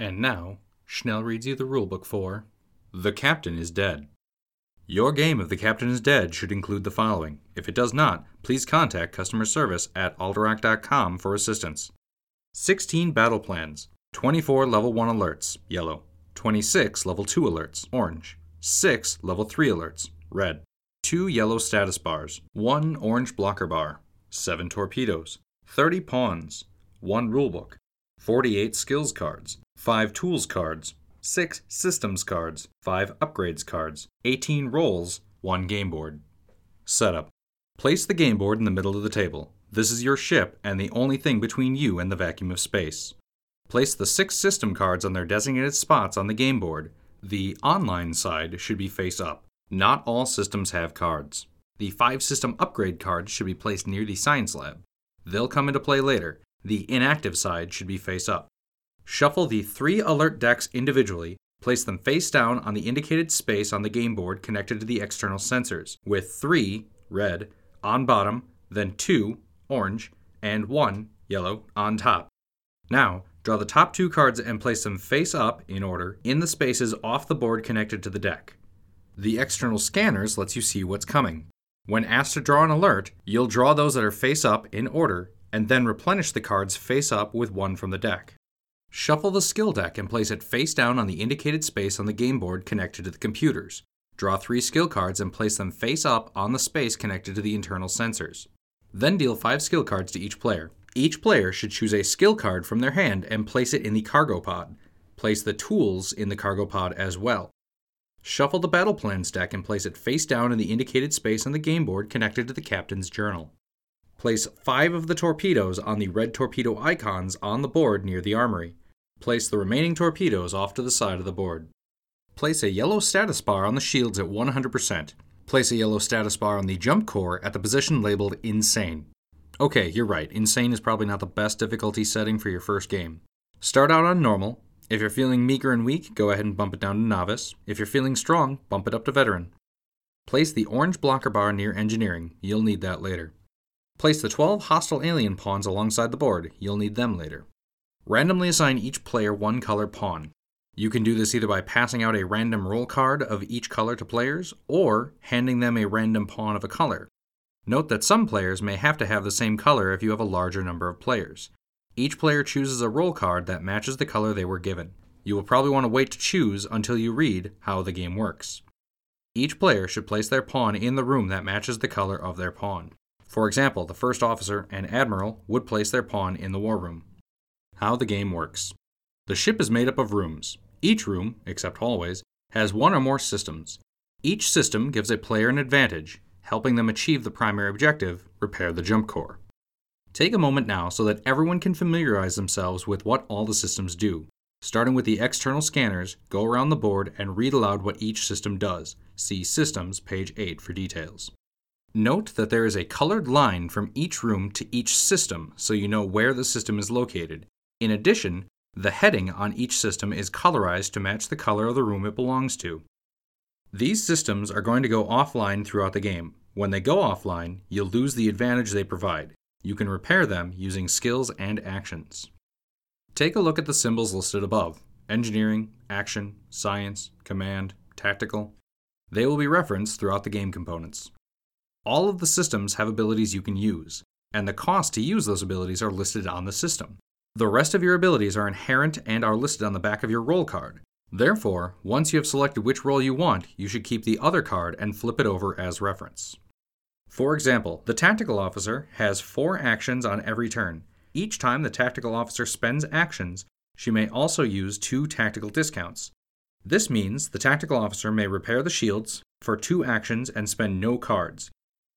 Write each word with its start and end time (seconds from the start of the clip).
And 0.00 0.20
now, 0.20 0.58
Schnell 0.84 1.24
reads 1.24 1.46
you 1.46 1.56
the 1.56 1.64
rulebook 1.64 2.04
for 2.04 2.44
The 2.92 3.12
Captain 3.12 3.58
is 3.58 3.70
Dead. 3.70 4.06
Your 4.86 5.12
game 5.12 5.40
of 5.40 5.48
The 5.48 5.56
Captain 5.56 5.90
is 5.90 6.00
Dead 6.00 6.34
should 6.34 6.52
include 6.52 6.84
the 6.84 6.90
following. 6.90 7.40
If 7.56 7.68
it 7.68 7.74
does 7.74 7.92
not, 7.92 8.24
please 8.42 8.64
contact 8.64 9.12
customer 9.12 9.44
service 9.44 9.88
at 9.96 10.16
alderac.com 10.18 11.18
for 11.18 11.34
assistance. 11.34 11.90
16 12.54 13.12
battle 13.12 13.40
plans, 13.40 13.88
24 14.12 14.66
level 14.66 14.92
1 14.92 15.08
alerts, 15.08 15.58
yellow, 15.68 16.04
26 16.36 17.04
level 17.04 17.24
2 17.24 17.42
alerts, 17.42 17.86
orange, 17.92 18.38
6 18.60 19.18
level 19.22 19.44
3 19.44 19.68
alerts, 19.68 20.10
red, 20.30 20.62
2 21.02 21.26
yellow 21.26 21.58
status 21.58 21.98
bars, 21.98 22.40
1 22.52 22.96
orange 22.96 23.34
blocker 23.34 23.66
bar, 23.66 24.00
7 24.30 24.68
torpedoes, 24.68 25.38
30 25.66 26.00
pawns, 26.00 26.64
1 27.00 27.30
rulebook, 27.30 27.72
48 28.18 28.76
skills 28.76 29.12
cards, 29.12 29.58
5 29.76 30.12
tools 30.12 30.44
cards, 30.44 30.94
6 31.22 31.62
systems 31.68 32.24
cards, 32.24 32.68
5 32.82 33.18
upgrades 33.20 33.64
cards, 33.64 34.08
18 34.24 34.68
roles, 34.68 35.20
1 35.40 35.66
game 35.66 35.90
board. 35.90 36.20
Setup 36.84 37.28
Place 37.78 38.04
the 38.04 38.14
game 38.14 38.36
board 38.36 38.58
in 38.58 38.64
the 38.64 38.72
middle 38.72 38.96
of 38.96 39.04
the 39.04 39.08
table. 39.08 39.52
This 39.70 39.92
is 39.92 40.02
your 40.02 40.16
ship 40.16 40.58
and 40.64 40.80
the 40.80 40.90
only 40.90 41.16
thing 41.16 41.38
between 41.38 41.76
you 41.76 42.00
and 42.00 42.10
the 42.10 42.16
vacuum 42.16 42.50
of 42.50 42.58
space. 42.58 43.14
Place 43.68 43.94
the 43.94 44.06
six 44.06 44.34
system 44.34 44.74
cards 44.74 45.04
on 45.04 45.12
their 45.12 45.24
designated 45.24 45.74
spots 45.74 46.16
on 46.16 46.26
the 46.26 46.34
game 46.34 46.58
board. 46.58 46.92
The 47.22 47.56
online 47.62 48.14
side 48.14 48.60
should 48.60 48.78
be 48.78 48.88
face 48.88 49.20
up. 49.20 49.44
Not 49.70 50.02
all 50.06 50.26
systems 50.26 50.72
have 50.72 50.92
cards. 50.92 51.46
The 51.78 51.90
five 51.90 52.22
system 52.22 52.56
upgrade 52.58 52.98
cards 52.98 53.30
should 53.30 53.46
be 53.46 53.54
placed 53.54 53.86
near 53.86 54.04
the 54.04 54.16
science 54.16 54.54
lab. 54.54 54.82
They'll 55.24 55.46
come 55.46 55.68
into 55.68 55.80
play 55.80 56.00
later. 56.00 56.40
The 56.64 56.90
inactive 56.92 57.36
side 57.36 57.72
should 57.72 57.86
be 57.86 57.98
face 57.98 58.28
up. 58.28 58.48
Shuffle 59.04 59.46
the 59.46 59.62
three 59.62 60.00
alert 60.00 60.38
decks 60.38 60.68
individually, 60.72 61.36
place 61.62 61.84
them 61.84 61.98
face 61.98 62.30
down 62.30 62.58
on 62.60 62.74
the 62.74 62.88
indicated 62.88 63.32
space 63.32 63.72
on 63.72 63.82
the 63.82 63.88
game 63.88 64.14
board 64.14 64.42
connected 64.42 64.80
to 64.80 64.86
the 64.86 65.00
external 65.00 65.38
sensors, 65.38 65.96
with 66.04 66.32
three, 66.32 66.86
red, 67.10 67.48
on 67.82 68.04
bottom, 68.04 68.44
then 68.70 68.92
two, 68.96 69.38
orange, 69.68 70.12
and 70.42 70.66
one, 70.66 71.08
yellow, 71.26 71.64
on 71.74 71.96
top. 71.96 72.28
Now, 72.90 73.24
draw 73.42 73.56
the 73.56 73.64
top 73.64 73.92
two 73.92 74.10
cards 74.10 74.40
and 74.40 74.60
place 74.60 74.84
them 74.84 74.98
face 74.98 75.34
up, 75.34 75.62
in 75.68 75.82
order, 75.82 76.18
in 76.24 76.40
the 76.40 76.46
spaces 76.46 76.94
off 77.02 77.26
the 77.26 77.34
board 77.34 77.64
connected 77.64 78.02
to 78.02 78.10
the 78.10 78.18
deck. 78.18 78.56
The 79.16 79.38
external 79.38 79.78
scanners 79.78 80.38
lets 80.38 80.54
you 80.54 80.62
see 80.62 80.84
what's 80.84 81.04
coming. 81.04 81.46
When 81.86 82.04
asked 82.04 82.34
to 82.34 82.40
draw 82.40 82.64
an 82.64 82.70
alert, 82.70 83.12
you'll 83.24 83.46
draw 83.46 83.74
those 83.74 83.94
that 83.94 84.04
are 84.04 84.10
face 84.10 84.44
up 84.44 84.66
in 84.72 84.86
order, 84.86 85.32
and 85.52 85.68
then 85.68 85.86
replenish 85.86 86.32
the 86.32 86.40
cards 86.40 86.76
face 86.76 87.10
up 87.10 87.34
with 87.34 87.50
one 87.50 87.76
from 87.76 87.90
the 87.90 87.98
deck. 87.98 88.34
Shuffle 88.90 89.30
the 89.30 89.42
skill 89.42 89.72
deck 89.72 89.98
and 89.98 90.08
place 90.08 90.30
it 90.30 90.42
face 90.42 90.74
down 90.74 90.98
on 90.98 91.06
the 91.06 91.20
indicated 91.20 91.64
space 91.64 92.00
on 92.00 92.06
the 92.06 92.12
game 92.12 92.38
board 92.38 92.64
connected 92.64 93.04
to 93.04 93.10
the 93.10 93.18
computers. 93.18 93.82
Draw 94.16 94.38
three 94.38 94.60
skill 94.60 94.88
cards 94.88 95.20
and 95.20 95.32
place 95.32 95.58
them 95.58 95.70
face 95.70 96.04
up 96.04 96.30
on 96.34 96.52
the 96.52 96.58
space 96.58 96.96
connected 96.96 97.34
to 97.34 97.42
the 97.42 97.54
internal 97.54 97.88
sensors. 97.88 98.46
Then 98.92 99.16
deal 99.16 99.36
five 99.36 99.62
skill 99.62 99.84
cards 99.84 100.12
to 100.12 100.20
each 100.20 100.40
player. 100.40 100.70
Each 100.94 101.22
player 101.22 101.52
should 101.52 101.70
choose 101.70 101.94
a 101.94 102.02
skill 102.02 102.34
card 102.34 102.66
from 102.66 102.80
their 102.80 102.92
hand 102.92 103.26
and 103.30 103.46
place 103.46 103.74
it 103.74 103.86
in 103.86 103.94
the 103.94 104.02
cargo 104.02 104.40
pod. 104.40 104.74
Place 105.16 105.42
the 105.42 105.52
tools 105.52 106.12
in 106.12 106.28
the 106.28 106.36
cargo 106.36 106.66
pod 106.66 106.94
as 106.94 107.18
well. 107.18 107.50
Shuffle 108.22 108.58
the 108.58 108.68
battle 108.68 108.94
plans 108.94 109.30
deck 109.30 109.54
and 109.54 109.64
place 109.64 109.86
it 109.86 109.96
face 109.96 110.26
down 110.26 110.50
in 110.50 110.58
the 110.58 110.72
indicated 110.72 111.12
space 111.14 111.46
on 111.46 111.52
the 111.52 111.58
game 111.58 111.84
board 111.84 112.10
connected 112.10 112.48
to 112.48 112.54
the 112.54 112.60
captain's 112.60 113.10
journal. 113.10 113.52
Place 114.18 114.48
five 114.64 114.94
of 114.94 115.06
the 115.06 115.14
torpedoes 115.14 115.78
on 115.78 116.00
the 116.00 116.08
red 116.08 116.34
torpedo 116.34 116.76
icons 116.76 117.36
on 117.40 117.62
the 117.62 117.68
board 117.68 118.04
near 118.04 118.20
the 118.20 118.34
armory. 118.34 118.74
Place 119.20 119.48
the 119.48 119.58
remaining 119.58 119.94
torpedoes 119.94 120.52
off 120.52 120.74
to 120.74 120.82
the 120.82 120.90
side 120.90 121.20
of 121.20 121.24
the 121.24 121.32
board. 121.32 121.68
Place 122.34 122.64
a 122.64 122.70
yellow 122.70 122.98
status 122.98 123.40
bar 123.40 123.64
on 123.64 123.76
the 123.76 123.80
shields 123.80 124.18
at 124.18 124.26
100%. 124.26 125.14
Place 125.46 125.70
a 125.70 125.76
yellow 125.76 125.98
status 125.98 126.36
bar 126.36 126.58
on 126.58 126.66
the 126.66 126.76
jump 126.76 127.06
core 127.06 127.44
at 127.44 127.52
the 127.52 127.60
position 127.60 128.02
labeled 128.02 128.34
Insane. 128.42 129.06
Okay, 129.60 129.88
you're 129.88 130.04
right, 130.04 130.30
Insane 130.32 130.72
is 130.72 130.80
probably 130.80 131.06
not 131.06 131.20
the 131.20 131.26
best 131.26 131.60
difficulty 131.60 132.02
setting 132.02 132.40
for 132.40 132.48
your 132.48 132.60
first 132.60 132.88
game. 132.88 133.20
Start 133.60 133.92
out 133.92 134.04
on 134.04 134.20
normal. 134.20 134.60
If 134.90 135.00
you're 135.00 135.10
feeling 135.10 135.46
meager 135.46 135.72
and 135.72 135.84
weak, 135.84 136.14
go 136.14 136.30
ahead 136.30 136.44
and 136.44 136.56
bump 136.56 136.74
it 136.74 136.80
down 136.80 136.96
to 136.96 137.02
Novice. 137.02 137.54
If 137.66 137.78
you're 137.78 137.86
feeling 137.86 138.16
strong, 138.16 138.58
bump 138.68 138.88
it 138.88 138.94
up 138.94 139.04
to 139.04 139.12
Veteran. 139.12 139.52
Place 140.26 140.52
the 140.52 140.64
orange 140.64 141.00
blocker 141.00 141.30
bar 141.30 141.52
near 141.52 141.72
Engineering. 141.72 142.34
You'll 142.40 142.62
need 142.62 142.80
that 142.80 143.00
later. 143.00 143.32
Place 143.98 144.22
the 144.22 144.28
12 144.28 144.64
hostile 144.64 145.02
alien 145.02 145.34
pawns 145.34 145.66
alongside 145.66 146.12
the 146.12 146.16
board. 146.16 146.52
You'll 146.60 146.76
need 146.76 146.94
them 146.94 147.18
later. 147.18 147.46
Randomly 148.06 148.48
assign 148.48 148.78
each 148.78 149.02
player 149.02 149.34
one 149.34 149.60
color 149.60 149.88
pawn. 149.88 150.30
You 150.76 150.88
can 150.88 151.02
do 151.02 151.16
this 151.16 151.34
either 151.34 151.48
by 151.48 151.62
passing 151.62 152.04
out 152.04 152.14
a 152.14 152.24
random 152.24 152.68
role 152.68 152.86
card 152.86 153.24
of 153.24 153.42
each 153.42 153.68
color 153.68 153.96
to 153.96 154.04
players, 154.04 154.54
or 154.68 155.14
handing 155.22 155.58
them 155.58 155.76
a 155.76 155.86
random 155.86 156.28
pawn 156.28 156.54
of 156.54 156.62
a 156.62 156.68
color. 156.68 157.08
Note 157.66 157.88
that 157.88 158.04
some 158.04 158.28
players 158.28 158.62
may 158.62 158.76
have 158.76 158.96
to 158.98 159.06
have 159.06 159.24
the 159.24 159.32
same 159.32 159.56
color 159.56 159.92
if 159.92 160.00
you 160.00 160.10
have 160.10 160.20
a 160.20 160.24
larger 160.24 160.62
number 160.62 160.88
of 160.88 161.00
players. 161.00 161.50
Each 161.96 162.16
player 162.16 162.44
chooses 162.44 162.80
a 162.80 162.88
role 162.88 163.12
card 163.12 163.46
that 163.46 163.64
matches 163.64 163.96
the 163.96 164.06
color 164.06 164.32
they 164.32 164.44
were 164.44 164.60
given. 164.60 164.92
You 165.24 165.34
will 165.34 165.42
probably 165.42 165.72
want 165.72 165.82
to 165.82 165.88
wait 165.88 166.12
to 166.12 166.18
choose 166.18 166.68
until 166.70 166.96
you 166.96 167.12
read 167.12 167.50
how 167.60 167.82
the 167.82 167.90
game 167.90 168.14
works. 168.14 168.62
Each 169.34 169.58
player 169.58 169.88
should 169.88 170.06
place 170.06 170.28
their 170.28 170.40
pawn 170.40 170.76
in 170.76 170.94
the 170.94 171.04
room 171.04 171.26
that 171.28 171.44
matches 171.44 171.80
the 171.80 171.88
color 171.88 172.16
of 172.16 172.36
their 172.36 172.52
pawn. 172.52 172.92
For 173.28 173.46
example, 173.46 173.84
the 173.84 173.94
first 173.94 174.22
officer 174.22 174.66
and 174.70 174.92
admiral 174.92 175.44
would 175.46 175.66
place 175.66 175.90
their 175.90 176.02
pawn 176.02 176.34
in 176.34 176.52
the 176.52 176.58
war 176.58 176.78
room. 176.78 177.04
How 177.76 177.94
the 177.94 178.06
game 178.06 178.32
works. 178.32 178.72
The 179.26 179.36
ship 179.36 179.60
is 179.60 179.70
made 179.70 179.86
up 179.86 179.98
of 179.98 180.14
rooms. 180.14 180.56
Each 180.80 181.06
room, 181.06 181.36
except 181.46 181.78
hallways, 181.78 182.22
has 182.52 182.72
one 182.72 182.94
or 182.94 183.00
more 183.00 183.18
systems. 183.18 183.78
Each 184.22 184.50
system 184.50 184.90
gives 184.90 185.10
a 185.10 185.18
player 185.18 185.50
an 185.50 185.58
advantage, 185.58 186.22
helping 186.40 186.76
them 186.76 186.88
achieve 186.88 187.22
the 187.22 187.30
primary 187.30 187.68
objective 187.68 188.26
repair 188.40 188.72
the 188.72 188.82
jump 188.82 189.06
core. 189.06 189.38
Take 190.14 190.34
a 190.34 190.38
moment 190.38 190.66
now 190.66 190.88
so 190.88 191.04
that 191.04 191.20
everyone 191.26 191.60
can 191.60 191.74
familiarize 191.74 192.34
themselves 192.34 192.86
with 192.86 193.04
what 193.04 193.26
all 193.28 193.44
the 193.44 193.54
systems 193.54 193.94
do. 193.94 194.26
Starting 194.62 194.94
with 194.94 195.04
the 195.04 195.20
external 195.20 195.60
scanners, 195.60 196.16
go 196.30 196.44
around 196.44 196.70
the 196.70 196.76
board 196.76 197.12
and 197.18 197.36
read 197.36 197.52
aloud 197.52 197.82
what 197.82 198.02
each 198.02 198.26
system 198.26 198.58
does. 198.58 198.96
See 199.14 199.44
Systems, 199.44 200.00
page 200.00 200.32
8 200.36 200.60
for 200.60 200.72
details. 200.72 201.30
Note 201.94 202.34
that 202.36 202.50
there 202.50 202.66
is 202.66 202.76
a 202.76 202.84
colored 202.84 203.26
line 203.26 203.68
from 203.68 203.90
each 203.94 204.22
room 204.22 204.50
to 204.52 204.66
each 204.74 204.96
system 204.96 205.52
so 205.56 205.72
you 205.72 205.88
know 205.88 206.04
where 206.04 206.34
the 206.34 206.44
system 206.44 206.78
is 206.78 206.90
located. 206.90 207.46
In 207.80 207.90
addition, 207.90 208.46
the 208.74 208.90
heading 208.90 209.30
on 209.30 209.54
each 209.54 209.76
system 209.76 210.12
is 210.12 210.30
colorized 210.30 210.92
to 210.92 211.00
match 211.00 211.28
the 211.28 211.36
color 211.36 211.66
of 211.66 211.74
the 211.74 211.82
room 211.82 212.04
it 212.04 212.14
belongs 212.14 212.56
to. 212.58 212.82
These 213.72 214.06
systems 214.06 214.50
are 214.50 214.60
going 214.60 214.82
to 214.82 214.88
go 214.88 215.04
offline 215.04 215.66
throughout 215.66 215.92
the 215.92 216.00
game. 216.00 216.34
When 216.54 216.70
they 216.70 216.80
go 216.80 216.96
offline, 216.96 217.60
you'll 217.68 217.88
lose 217.88 218.14
the 218.14 218.28
advantage 218.28 218.70
they 218.70 218.84
provide. 218.84 219.32
You 219.62 219.74
can 219.74 219.88
repair 219.88 220.26
them 220.26 220.52
using 220.56 220.88
skills 220.88 221.30
and 221.38 221.64
actions. 221.64 222.30
Take 223.14 223.34
a 223.34 223.40
look 223.40 223.58
at 223.58 223.66
the 223.66 223.74
symbols 223.74 224.14
listed 224.14 224.44
above 224.44 224.82
engineering, 225.08 225.70
action, 225.88 226.36
science, 226.50 227.10
command, 227.24 227.74
tactical. 227.96 228.54
They 229.10 229.24
will 229.24 229.38
be 229.38 229.46
referenced 229.46 229.98
throughout 229.98 230.24
the 230.24 230.30
game 230.30 230.52
components. 230.52 231.10
All 231.88 232.10
of 232.10 232.18
the 232.18 232.26
systems 232.26 232.74
have 232.74 232.86
abilities 232.86 233.34
you 233.34 233.40
can 233.40 233.56
use, 233.56 234.02
and 234.34 234.46
the 234.46 234.52
cost 234.52 234.92
to 234.92 235.00
use 235.00 235.24
those 235.24 235.40
abilities 235.40 235.80
are 235.80 235.90
listed 235.90 236.26
on 236.26 236.44
the 236.44 236.52
system. 236.52 236.98
The 237.34 237.48
rest 237.48 237.74
of 237.74 237.82
your 237.82 237.94
abilities 237.94 238.36
are 238.36 238.46
inherent 238.46 238.98
and 239.06 239.24
are 239.24 239.34
listed 239.34 239.62
on 239.62 239.72
the 239.72 239.80
back 239.80 240.02
of 240.02 240.10
your 240.10 240.20
role 240.20 240.44
card. 240.44 240.80
Therefore, 241.10 241.76
once 241.82 242.12
you 242.12 242.18
have 242.18 242.26
selected 242.26 242.60
which 242.60 242.84
role 242.84 243.00
you 243.00 243.14
want, 243.14 243.46
you 243.56 243.68
should 243.68 243.84
keep 243.84 244.04
the 244.04 244.18
other 244.20 244.42
card 244.42 244.76
and 244.78 244.94
flip 244.94 245.18
it 245.18 245.24
over 245.24 245.58
as 245.58 245.80
reference. 245.80 246.36
For 247.08 247.32
example, 247.32 247.82
the 247.86 247.94
Tactical 247.94 248.38
Officer 248.38 248.86
has 248.96 249.22
four 249.22 249.58
actions 249.58 250.04
on 250.04 250.22
every 250.26 250.50
turn. 250.50 250.84
Each 251.14 251.38
time 251.38 251.62
the 251.62 251.70
Tactical 251.70 252.14
Officer 252.14 252.44
spends 252.44 252.84
actions, 252.92 253.46
she 253.76 253.90
may 253.90 254.10
also 254.10 254.42
use 254.42 254.76
two 254.76 255.06
tactical 255.06 255.48
discounts. 255.48 256.10
This 256.62 256.90
means 256.90 257.30
the 257.30 257.38
Tactical 257.38 257.78
Officer 257.78 258.12
may 258.12 258.26
repair 258.26 258.62
the 258.62 258.68
shields 258.68 259.22
for 259.40 259.56
two 259.56 259.86
actions 259.86 260.28
and 260.28 260.50
spend 260.50 260.82
no 260.82 260.98
cards. 260.98 261.50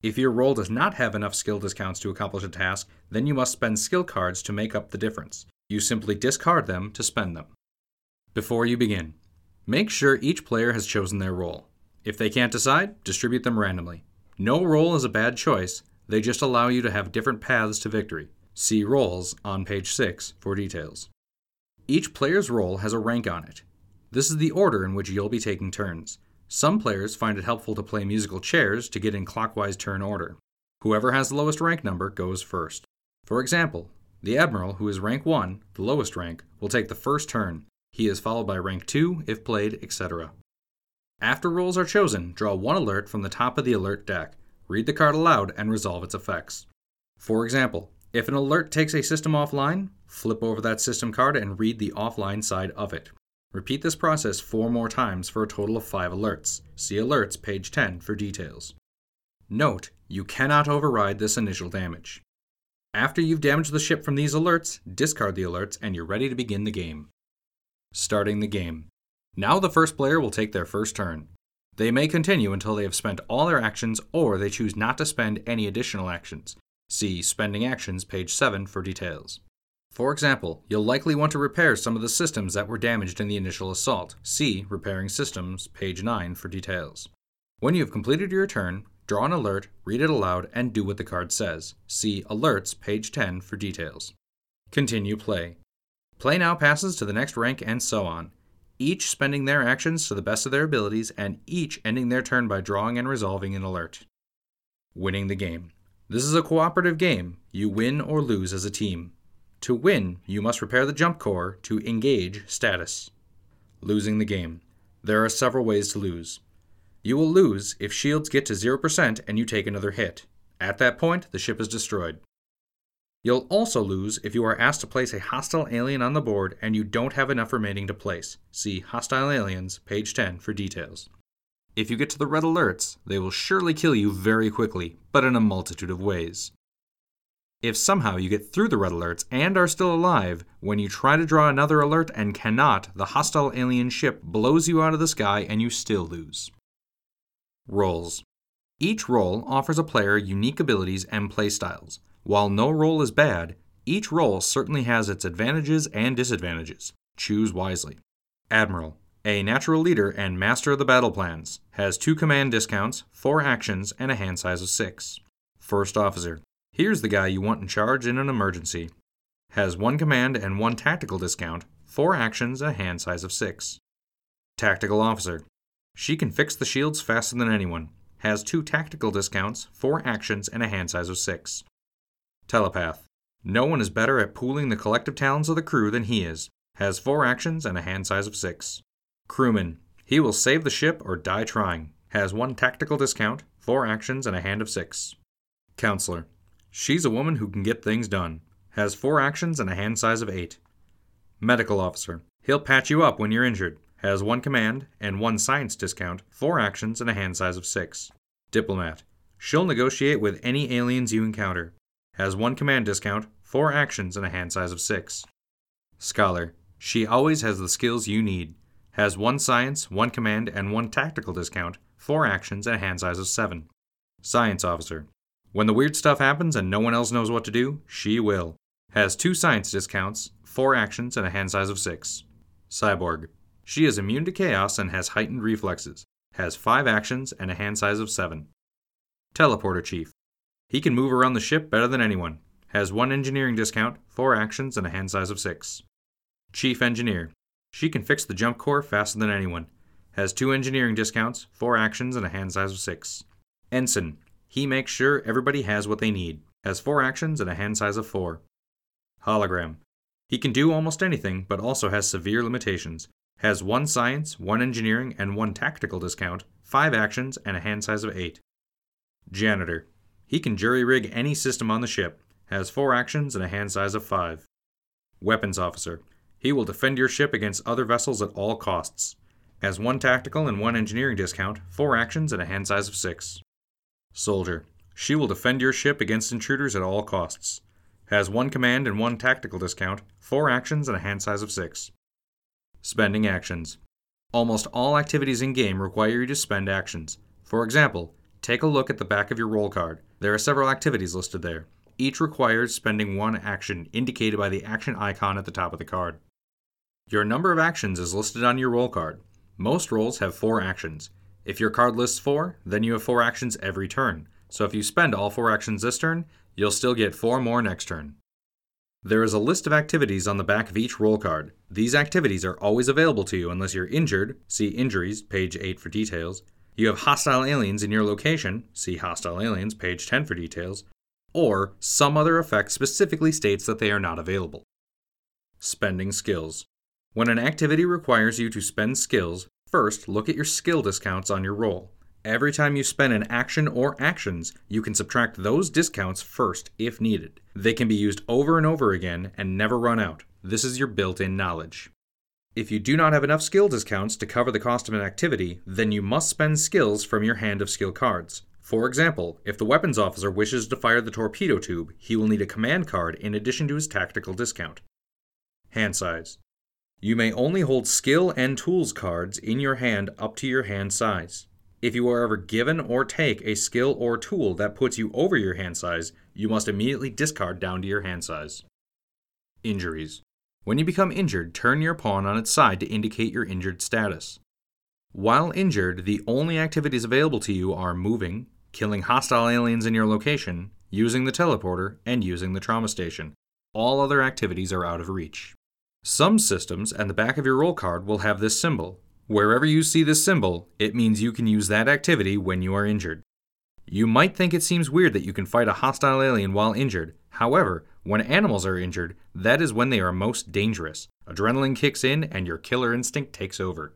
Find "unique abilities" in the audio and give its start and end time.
150.17-151.03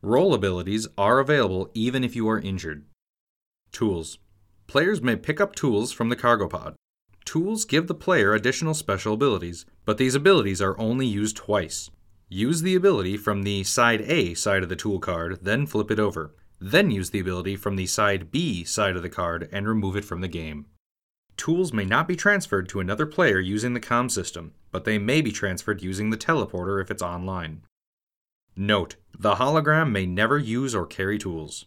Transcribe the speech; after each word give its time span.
Role 0.00 0.32
abilities 0.32 0.88
are 0.96 1.18
available 1.18 1.70
even 1.74 2.04
if 2.04 2.16
you 2.16 2.26
are 2.28 2.40
injured. 2.40 2.86
Tools. 3.70 4.18
Players 4.66 5.02
may 5.02 5.16
pick 5.16 5.42
up 5.42 5.54
tools 5.54 5.92
from 5.92 6.08
the 6.08 6.16
cargo 6.16 6.48
pod. 6.48 6.74
Tools 7.26 7.64
give 7.64 7.86
the 7.86 7.94
player 7.94 8.32
additional 8.32 8.72
special 8.72 9.14
abilities, 9.14 9.66
but 9.86 9.96
these 9.96 10.14
abilities 10.14 10.60
are 10.60 10.78
only 10.78 11.06
used 11.06 11.36
twice. 11.36 11.88
Use 12.28 12.60
the 12.60 12.74
ability 12.74 13.16
from 13.16 13.44
the 13.44 13.64
side 13.64 14.02
A 14.02 14.34
side 14.34 14.62
of 14.62 14.68
the 14.68 14.76
tool 14.76 14.98
card, 14.98 15.38
then 15.42 15.64
flip 15.64 15.90
it 15.90 15.98
over. 15.98 16.34
Then 16.60 16.90
use 16.90 17.10
the 17.10 17.20
ability 17.20 17.56
from 17.56 17.76
the 17.76 17.86
side 17.86 18.30
B 18.30 18.64
side 18.64 18.96
of 18.96 19.02
the 19.02 19.08
card 19.08 19.48
and 19.52 19.68
remove 19.68 19.96
it 19.96 20.04
from 20.04 20.20
the 20.20 20.28
game. 20.28 20.66
Tools 21.36 21.72
may 21.72 21.84
not 21.84 22.08
be 22.08 22.16
transferred 22.16 22.68
to 22.70 22.80
another 22.80 23.06
player 23.06 23.38
using 23.38 23.74
the 23.74 23.80
com 23.80 24.08
system, 24.08 24.52
but 24.72 24.84
they 24.84 24.98
may 24.98 25.20
be 25.20 25.30
transferred 25.30 25.82
using 25.82 26.10
the 26.10 26.16
teleporter 26.16 26.80
if 26.80 26.90
it's 26.90 27.02
online. 27.02 27.62
Note, 28.56 28.96
the 29.16 29.34
hologram 29.34 29.90
may 29.92 30.06
never 30.06 30.38
use 30.38 30.74
or 30.74 30.86
carry 30.86 31.18
tools. 31.18 31.66